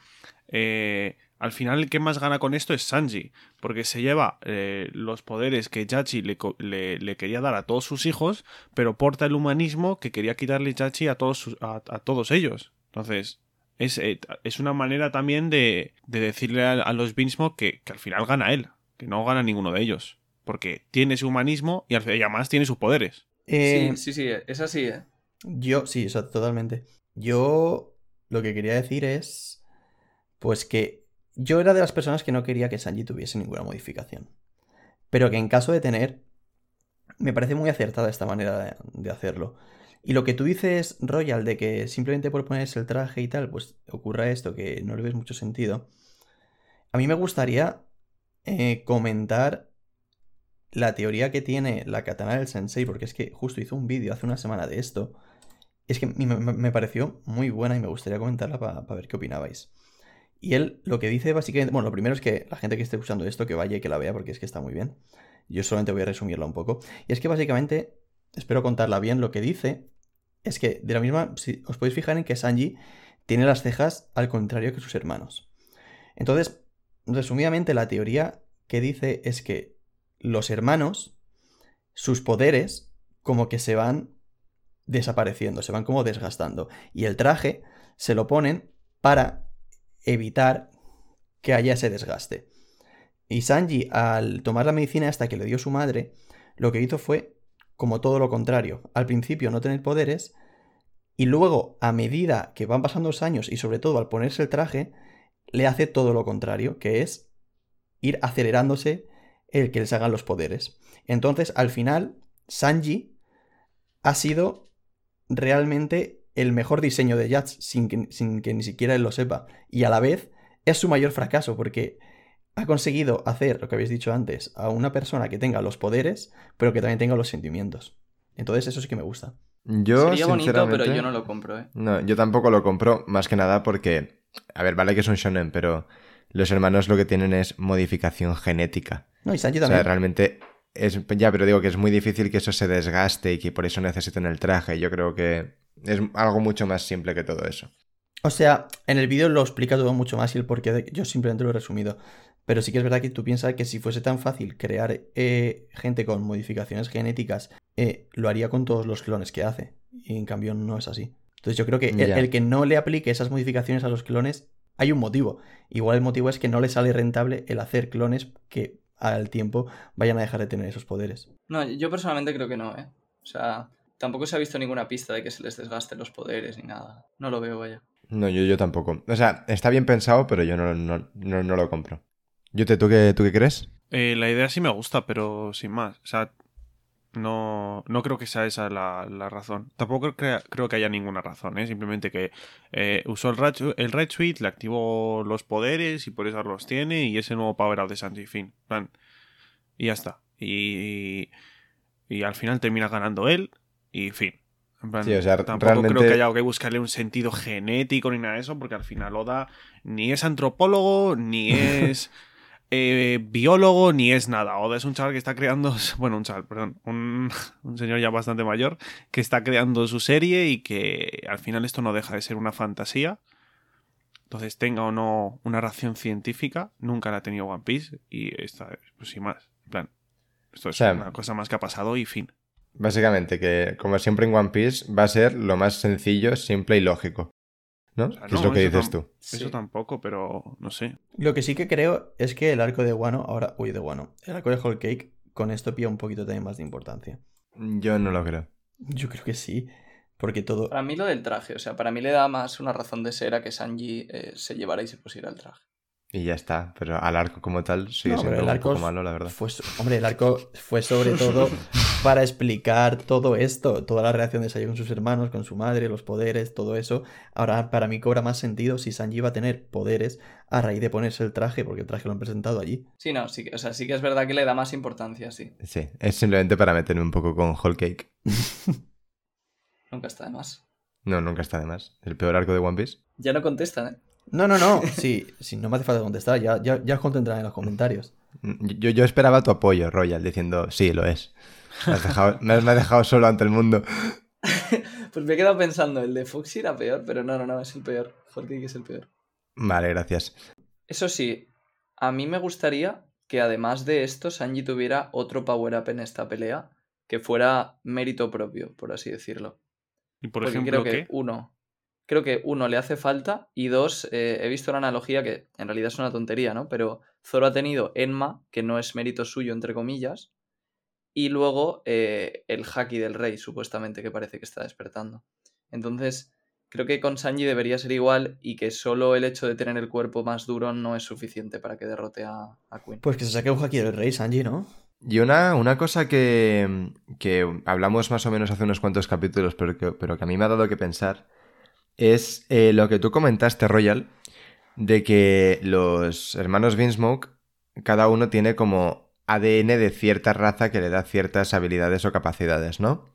[0.50, 4.90] eh, al final el que más gana con esto es Sanji, porque se lleva eh,
[4.94, 8.98] los poderes que Yachi le, co- le- le quería dar a todos sus hijos, pero
[8.98, 12.72] porta el humanismo que quería quitarle Yachi a todos, sus- a, a todos ellos.
[12.88, 13.40] Entonces,
[13.80, 17.94] es, eh, es una manera también de, de decirle a, a los Beansmoke que, que
[17.94, 20.18] al final gana él, que no gana ninguno de ellos.
[20.46, 23.26] Porque tiene su humanismo y, además tiene sus poderes.
[23.48, 25.04] Eh, Sí, sí, sí, es así, ¿eh?
[25.44, 26.86] Yo, sí, eso, totalmente.
[27.16, 27.96] Yo
[28.30, 29.64] lo que quería decir es,
[30.40, 31.06] pues que
[31.36, 34.30] yo era de las personas que no quería que Sanji tuviese ninguna modificación.
[35.10, 36.24] Pero que en caso de tener,
[37.20, 39.56] me parece muy acertada esta manera de, hacerlo.
[40.04, 43.50] Y lo que tú dices, Royal, de que simplemente por ponerse el traje y tal,
[43.50, 45.90] pues ocurra esto, que no le ves mucho sentido.
[46.92, 47.82] A mí me gustaría
[48.46, 49.72] eh, comentar
[50.72, 54.14] la teoría que tiene la katana del sensei, porque es que justo hizo un vídeo
[54.14, 55.14] hace una semana de esto.
[55.88, 59.72] Es que me pareció muy buena y me gustaría comentarla para ver qué opinabais.
[60.40, 62.98] Y él lo que dice básicamente, bueno, lo primero es que la gente que esté
[62.98, 64.96] escuchando esto que vaya y que la vea porque es que está muy bien.
[65.48, 66.80] Yo solamente voy a resumirla un poco.
[67.08, 67.98] Y es que básicamente,
[68.34, 69.90] espero contarla bien, lo que dice
[70.44, 72.78] es que de la misma, si os podéis fijar en que Sanji
[73.26, 75.50] tiene las cejas al contrario que sus hermanos.
[76.16, 76.62] Entonces,
[77.06, 79.78] resumidamente, la teoría que dice es que
[80.20, 81.18] los hermanos,
[81.94, 84.16] sus poderes, como que se van
[84.86, 86.70] desapareciendo, se van como desgastando.
[86.94, 87.64] Y el traje
[87.98, 88.72] se lo ponen
[89.02, 89.45] para
[90.06, 90.72] evitar
[91.42, 92.50] que haya ese desgaste.
[93.28, 96.14] Y Sanji, al tomar la medicina hasta que le dio su madre,
[96.58, 97.38] lo que hizo fue
[97.76, 98.90] como todo lo contrario.
[98.94, 100.34] Al principio no tener poderes,
[101.18, 104.50] y luego, a medida que van pasando los años y sobre todo al ponerse el
[104.50, 104.92] traje,
[105.48, 107.32] le hace todo lo contrario, que es
[108.02, 109.08] ir acelerándose
[109.48, 110.78] el que les hagan los poderes.
[111.06, 113.18] Entonces, al final, Sanji
[114.02, 114.72] ha sido
[115.30, 119.48] realmente el mejor diseño de Yats sin que, sin que ni siquiera él lo sepa.
[119.70, 120.32] Y a la vez
[120.66, 121.98] es su mayor fracaso porque
[122.56, 126.34] ha conseguido hacer lo que habéis dicho antes, a una persona que tenga los poderes,
[126.58, 127.98] pero que también tenga los sentimientos.
[128.36, 129.34] Entonces eso sí que me gusta.
[129.64, 131.68] Yo, Sería bonito, sinceramente, pero yo no lo compro, ¿eh?
[131.74, 134.24] No, yo tampoco lo compro, más que nada porque,
[134.54, 135.88] a ver, vale que es un shonen, pero
[136.30, 139.08] los hermanos lo que tienen es modificación genética.
[139.24, 139.86] No, y Sanji O sea, también.
[139.86, 140.40] realmente
[140.74, 143.66] es, ya, pero digo que es muy difícil que eso se desgaste y que por
[143.66, 144.80] eso necesiten el traje.
[144.80, 147.70] Yo creo que es algo mucho más simple que todo eso.
[148.24, 150.90] O sea, en el vídeo lo explica todo mucho más y el porqué de...
[150.92, 151.98] Yo simplemente lo he resumido.
[152.46, 155.68] Pero sí que es verdad que tú piensas que si fuese tan fácil crear eh,
[155.72, 159.74] gente con modificaciones genéticas, eh, lo haría con todos los clones que hace.
[159.92, 161.16] Y en cambio no es así.
[161.38, 164.50] Entonces yo creo que el, el que no le aplique esas modificaciones a los clones,
[164.78, 165.40] hay un motivo.
[165.70, 169.68] Igual el motivo es que no le sale rentable el hacer clones que al tiempo
[169.96, 171.30] vayan a dejar de tener esos poderes.
[171.48, 172.88] No, yo personalmente creo que no, ¿eh?
[173.22, 176.58] O sea, tampoco se ha visto ninguna pista de que se les desgasten los poderes
[176.58, 177.06] ni nada.
[177.18, 177.82] No lo veo, vaya.
[178.10, 179.04] No, yo, yo tampoco.
[179.08, 182.02] O sea, está bien pensado, pero yo no, no, no, no lo compro.
[182.52, 183.70] Yute, ¿tú qué, ¿tú qué crees?
[183.92, 185.98] Eh, la idea sí me gusta, pero sin más.
[185.98, 186.32] O sea,
[187.14, 189.72] no, no creo que sea esa la, la razón.
[189.78, 191.66] Tampoco creo, creo que haya ninguna razón, ¿eh?
[191.68, 192.32] Simplemente que
[192.74, 196.66] eh, usó el, Red- el Red Suite, le activó los poderes y por eso los
[196.68, 198.54] tiene y es el nuevo Power Up de Sanji Fin.
[198.68, 198.90] plan.
[199.78, 200.20] Y ya está.
[200.40, 201.30] Y,
[202.10, 203.50] y al final termina ganando él
[203.96, 204.34] y fin.
[204.84, 208.12] En plan, Sí, o sea, tampoco realmente- creo que haya que buscarle un sentido genético
[208.12, 209.48] ni nada de eso, porque al final Oda
[209.84, 211.50] ni es antropólogo, ni
[211.94, 212.12] es
[212.72, 214.58] eh, biólogo, ni es nada.
[214.58, 217.32] Oda es un chaval que está creando, bueno, un chaval, perdón, un,
[217.64, 218.78] un señor ya bastante mayor,
[219.12, 222.52] que está creando su serie y que al final esto no deja de ser una
[222.52, 223.20] fantasía.
[224.24, 228.78] Entonces, tenga o no una ración científica, nunca la ha tenido One Piece y esta,
[228.98, 229.50] pues sin más.
[229.66, 229.90] En plan,
[230.52, 232.32] esto es O sea, una cosa más que ha pasado y fin.
[232.78, 236.82] Básicamente, que como siempre en One Piece, va a ser lo más sencillo, simple y
[236.82, 237.32] lógico.
[237.96, 238.08] ¿no?
[238.08, 239.10] O sea, que es lo que dices tú.
[239.20, 239.38] Sí.
[239.38, 240.98] Eso tampoco, pero no sé.
[241.18, 244.14] Lo que sí que creo es que el arco de Wano, ahora, uy, de Wano,
[244.24, 247.20] el arco de Whole Cake, con esto pilla un poquito también más de importancia.
[247.56, 248.48] Yo no lo creo.
[248.78, 249.68] Yo creo que sí,
[250.18, 250.70] porque todo...
[250.70, 253.14] Para mí lo del traje, o sea, para mí le da más una razón de
[253.14, 255.64] ser a que Sanji eh, se llevara y se pusiera el traje.
[256.16, 256.74] Y ya está.
[256.80, 259.30] Pero al arco como tal sigue No, siendo el un arco poco malo, la verdad.
[259.30, 259.50] Fue,
[259.80, 261.50] hombre, el arco fue sobre todo
[262.04, 265.90] para explicar todo esto, toda la relación de Sanji con sus hermanos, con su madre,
[265.90, 267.04] los poderes, todo eso.
[267.34, 270.90] Ahora, para mí cobra más sentido si Sanji va a tener poderes a raíz de
[270.90, 272.86] ponerse el traje, porque el traje lo han presentado allí.
[272.98, 275.32] Sí, no, sí, que- o sea, sí que es verdad que le da más importancia,
[275.32, 275.52] sí.
[275.66, 278.10] Sí, es simplemente para meterme un poco con Whole Cake.
[279.92, 280.66] Nunca está de más.
[281.04, 281.98] No, nunca está de más.
[282.02, 283.00] El peor arco de One Piece.
[283.18, 283.98] Ya no contestan, ¿eh?
[284.32, 287.38] No, no, no, sí, sí, no me hace falta contestar, ya, ya, ya os contendrán
[287.40, 288.14] en los comentarios.
[288.42, 291.34] Yo, yo esperaba tu apoyo, Royal, diciendo, sí, lo es.
[291.88, 293.84] Me has dejado, me has- me has dejado solo ante el mundo.
[295.14, 297.74] Pues me he quedado pensando, el de Foxy era peor, pero no, no, no, es
[297.76, 298.14] el peor.
[298.34, 299.08] Jorge es el peor.
[299.56, 300.36] Vale, gracias.
[300.88, 301.48] Eso sí,
[301.96, 306.70] a mí me gustaría que además de esto, Sanji tuviera otro power-up en esta pelea
[307.08, 309.60] que fuera mérito propio, por así decirlo.
[310.22, 311.08] Y por Porque ejemplo, creo que ¿qué?
[311.10, 311.55] uno,
[312.06, 315.68] creo que uno le hace falta y dos, eh, he visto una analogía que en
[315.68, 316.70] realidad es una tontería, ¿no?
[316.70, 320.32] Pero Zoro ha tenido Enma, que no es mérito suyo, entre comillas,
[321.14, 325.24] y luego eh, el haki del rey, supuestamente, que parece que está despertando.
[325.72, 326.34] Entonces,
[326.70, 329.90] creo que con Sanji debería ser igual y que solo el hecho de tener el
[329.90, 333.00] cuerpo más duro no es suficiente para que derrote a, a Queen.
[333.00, 334.68] Pues que se saque un haki del rey, Sanji, ¿no?
[335.02, 339.78] Y una, una cosa que, que hablamos más o menos hace unos cuantos capítulos, pero
[339.78, 341.28] que, pero que a mí me ha dado que pensar,
[341.98, 344.08] es eh, lo que tú comentaste, Royal,
[344.76, 347.30] de que los hermanos Vinsmoke,
[347.84, 352.80] cada uno tiene como ADN de cierta raza que le da ciertas habilidades o capacidades,
[352.80, 353.14] ¿no?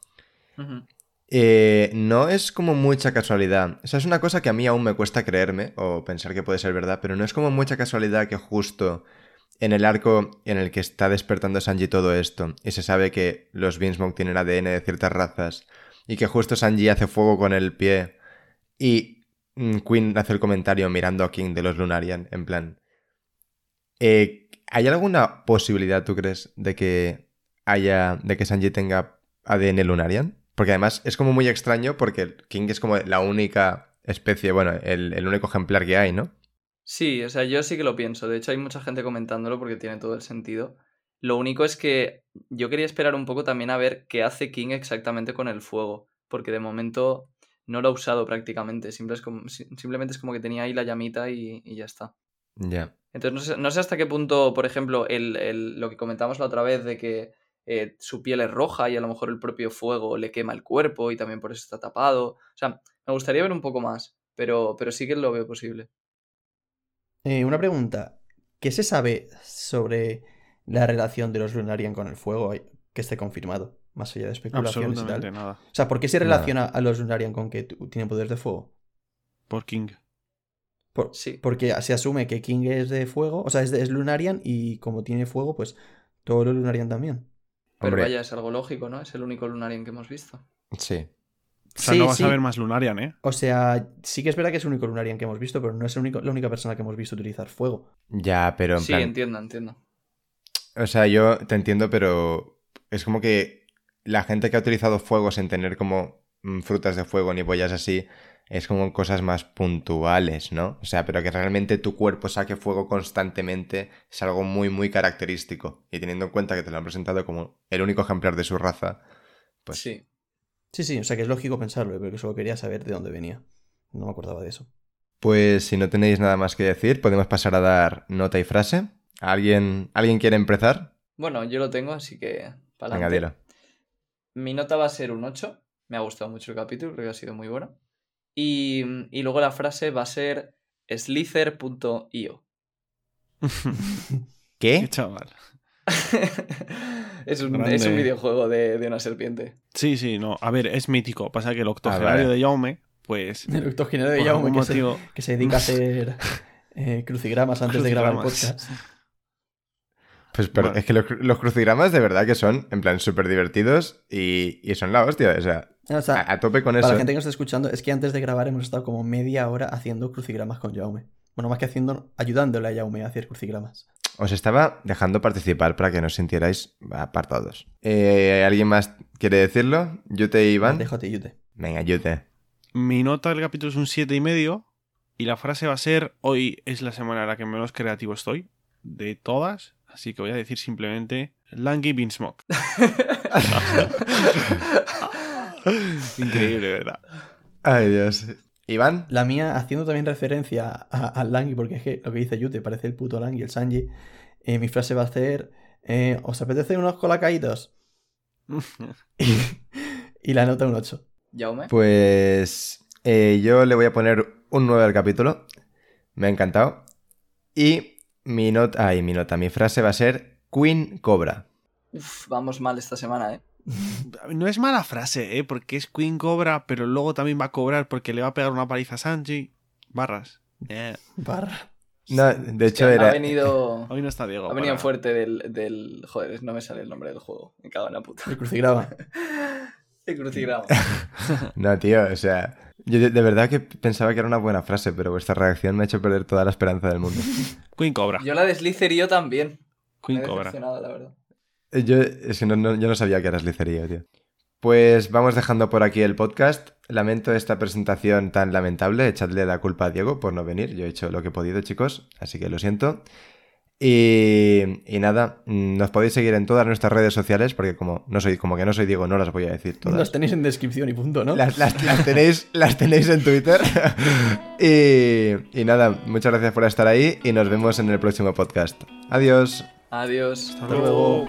[1.28, 3.78] Eh, no es como mucha casualidad.
[3.85, 6.43] O sea, es una cosa que a mí aún me cuesta creerme o pensar que
[6.43, 9.05] puede ser verdad, pero no es como mucha casualidad que justo
[9.61, 13.49] en el arco en el que está despertando Sanji todo esto y se sabe que
[13.53, 15.66] los Vinsmoke tienen ADN de ciertas razas
[16.07, 18.20] y que justo Sanji hace fuego con el pie
[18.81, 22.81] y mm, Queen hace el comentario mirando a King de los Lunarian en plan...
[24.01, 27.28] eh, ¿Hay alguna posibilidad, tú crees, de que
[27.64, 28.18] haya...
[28.24, 30.37] de que Sanji tenga ADN Lunarian?
[30.55, 35.12] Porque además es como muy extraño porque King es como la única especie, bueno, el,
[35.12, 36.33] el único ejemplar que hay, ¿no?
[36.85, 38.28] Sí, o sea, yo sí que lo pienso.
[38.28, 40.76] De hecho, hay mucha gente comentándolo porque tiene todo el sentido.
[41.20, 44.70] Lo único es que yo quería esperar un poco también a ver qué hace King
[44.70, 46.09] exactamente con el fuego.
[46.28, 47.28] Porque de momento
[47.67, 48.93] no lo ha usado prácticamente.
[48.93, 51.85] Simple es como- si- simplemente es como que tenía ahí la llamita y, y ya
[51.87, 52.15] está.
[52.71, 52.95] Ya.
[53.13, 56.39] Entonces, no sé, no sé hasta qué punto, por ejemplo, el, el- lo que comentamos
[56.39, 57.33] la otra vez de que
[57.67, 60.63] eh, su piel es roja y a lo mejor el propio fuego le quema el
[60.63, 62.27] cuerpo y también por eso está tapado.
[62.35, 65.91] O sea, me gustaría ver un poco más, pero, pero sí que lo veo posible.
[67.25, 68.21] Eh, una pregunta.
[68.61, 70.25] ¿Qué se sabe sobre
[70.67, 72.53] la relación de los Lunarian con el fuego
[72.93, 73.80] que esté confirmado?
[74.01, 75.34] Más allá de especulaciones y Absolutamente tal.
[75.34, 75.53] nada.
[75.62, 76.32] O sea, ¿por qué se Nada.
[76.36, 78.72] relaciona a los Lunarian con que tienen poderes de fuego?
[79.46, 79.88] Por King.
[80.92, 81.38] Por- Sí.
[81.40, 84.78] Porque se asume que King es de fuego, o sea, es, de- es Lunarian y
[84.78, 85.76] como tiene fuego, pues
[86.24, 87.26] todos los Lunarian también.
[87.78, 88.03] Pero Hombre.
[88.03, 89.01] vaya, es algo lógico, ¿no?
[89.01, 90.40] Es el único Lunarian que hemos visto.
[90.78, 91.07] Sí.
[91.76, 93.14] O sea, no vas a ver más Lunarian, ¿eh?
[93.22, 95.72] O sea, sí que es verdad que es el único Lunarian que hemos visto, pero
[95.72, 97.88] no es el único- la única persona que hemos visto utilizar fuego.
[98.09, 99.03] Ya, pero en Sí, plan.
[99.03, 99.76] entiendo, entiendo.
[100.76, 103.60] O sea, yo te entiendo, pero es como que
[104.05, 107.72] la gente que ha utilizado fuego sin tener como mm, frutas de fuego ni pollas
[107.72, 108.07] así,
[108.48, 110.78] es como cosas más puntuales, ¿no?
[110.82, 115.86] O sea, pero que realmente tu cuerpo saque fuego constantemente es algo muy, muy característico.
[115.90, 118.59] Y teniendo en cuenta que te lo han presentado como el único ejemplar de su
[118.59, 119.03] raza,
[119.64, 120.07] pues Sí.
[120.72, 123.11] Sí, sí, o sea que es lógico pensarlo, pero que solo quería saber de dónde
[123.11, 123.42] venía.
[123.92, 124.66] No me acordaba de eso.
[125.18, 128.88] Pues si no tenéis nada más que decir, podemos pasar a dar nota y frase.
[129.20, 130.94] ¿Alguien, ¿alguien quiere empezar?
[131.16, 132.53] Bueno, yo lo tengo, así que.
[132.78, 133.34] Para Venga, dilo.
[134.35, 135.61] Mi nota va a ser un 8.
[135.89, 137.76] Me ha gustado mucho el capítulo, creo que ha sido muy bueno.
[138.35, 140.55] Y, y luego la frase va a ser
[140.89, 142.45] slither.io.
[144.59, 144.81] ¿Qué?
[144.81, 145.28] Qué chaval.
[147.26, 149.57] es, un, es un videojuego de, de una serpiente.
[149.74, 150.37] Sí, sí, no.
[150.41, 151.33] A ver, es mítico.
[151.33, 152.35] Pasa que el octogenario vale.
[152.35, 153.49] de Jaume, pues.
[153.53, 156.16] El octogenario de Jaume que se, que se dedica a hacer
[156.74, 158.70] eh, crucigramas antes de grabar el podcast.
[160.49, 163.28] Pues pero es que los, cru- los crucigramas de verdad que son, en plan, súper
[163.28, 165.34] divertidos y, y son la hostia.
[165.38, 166.93] O sea, O sea, a, a tope con para eso.
[166.93, 169.49] la gente que nos está escuchando, es que antes de grabar hemos estado como media
[169.49, 171.07] hora haciendo crucigramas con Jaume.
[171.36, 173.86] Bueno, más que haciendo, ayudándole a Jaume a hacer crucigramas.
[174.18, 177.66] Os estaba dejando participar para que no os sintierais apartados.
[177.80, 180.03] Eh, ¿Alguien más quiere decirlo?
[180.07, 180.76] Yute y Iván.
[180.78, 181.36] Déjate, Yute.
[181.55, 182.26] Venga, Yute.
[182.74, 184.66] Mi nota del capítulo es un siete y medio.
[185.16, 188.12] Y la frase va a ser: Hoy es la semana en la que menos creativo
[188.12, 188.49] estoy.
[188.82, 189.74] De todas.
[189.93, 192.45] Así que voy a decir simplemente: Langy Beansmoke.
[196.18, 197.01] Increíble, ¿verdad?
[197.62, 198.26] Ay, Dios.
[198.66, 199.07] Iván.
[199.09, 202.61] La mía, haciendo también referencia a- al Langui, porque es que lo que dice Yute
[202.62, 203.88] parece el puto Langui, el Sanji.
[204.43, 205.51] eh, mi frase va a ser:
[205.82, 207.74] eh, ¿Os apetece unos colacaitos?
[209.18, 209.24] Y,
[210.22, 211.05] y la nota un 8.
[211.36, 211.66] Jaume.
[211.68, 215.47] Pues eh, yo le voy a poner un 9 al capítulo.
[216.14, 216.84] Me ha encantado.
[217.55, 217.89] Y
[218.25, 221.47] mi nota, ay, mi nota, mi frase va a ser Queen Cobra.
[221.93, 223.41] Uf, vamos mal esta semana, ¿eh?
[224.35, 225.45] No es mala frase, ¿eh?
[225.45, 228.53] Porque es Queen Cobra, pero luego también va a cobrar porque le va a pegar
[228.53, 229.53] una paliza a Sanji.
[229.89, 230.41] Barras.
[230.68, 231.71] Eh, Barra.
[232.09, 233.12] No, de Es que hecho ha era...
[233.12, 233.87] venido.
[233.91, 234.51] Hoy no está Diego.
[234.51, 236.05] Ha venido para- fuerte del, del.
[236.09, 237.55] Joder, no me sale el nombre del juego.
[237.62, 238.25] Me cago en la puta.
[238.29, 238.89] El crucigrama.
[240.07, 240.64] El crucigrama.
[241.55, 242.70] No, tío, o sea...
[242.87, 245.83] Yo de, de verdad que pensaba que era una buena frase, pero vuestra reacción me
[245.83, 247.20] ha hecho perder toda la esperanza del mundo.
[247.76, 248.20] Queen Cobra.
[248.24, 249.49] Yo la de Slither y yo también.
[249.49, 249.59] Me
[250.07, 250.53] Queen he Cobra.
[250.53, 251.14] la verdad.
[251.72, 254.05] Eh, Yo, es que no, no- yo no sabía que eras licería, tío.
[254.61, 256.70] Pues vamos dejando por aquí el podcast.
[256.89, 259.09] Lamento esta presentación tan lamentable.
[259.09, 260.74] Echadle la culpa a Diego por no venir.
[260.76, 262.09] Yo he hecho lo que he podido, chicos.
[262.18, 263.03] Así que lo siento.
[263.83, 268.20] Y, y nada, mm, nos podéis seguir en todas nuestras redes sociales, porque como no
[268.20, 269.99] soy, como que no soy Diego, no las voy a decir todas.
[269.99, 271.35] Las tenéis en descripción y punto, ¿no?
[271.35, 273.59] Las, las- las tenéis, las tenéis en Twitter.
[274.61, 278.83] y, y nada, muchas gracias por estar ahí y nos vemos en el próximo podcast.
[279.09, 279.64] Adiós.
[279.91, 280.57] Adiós.
[280.61, 281.26] Hasta luego.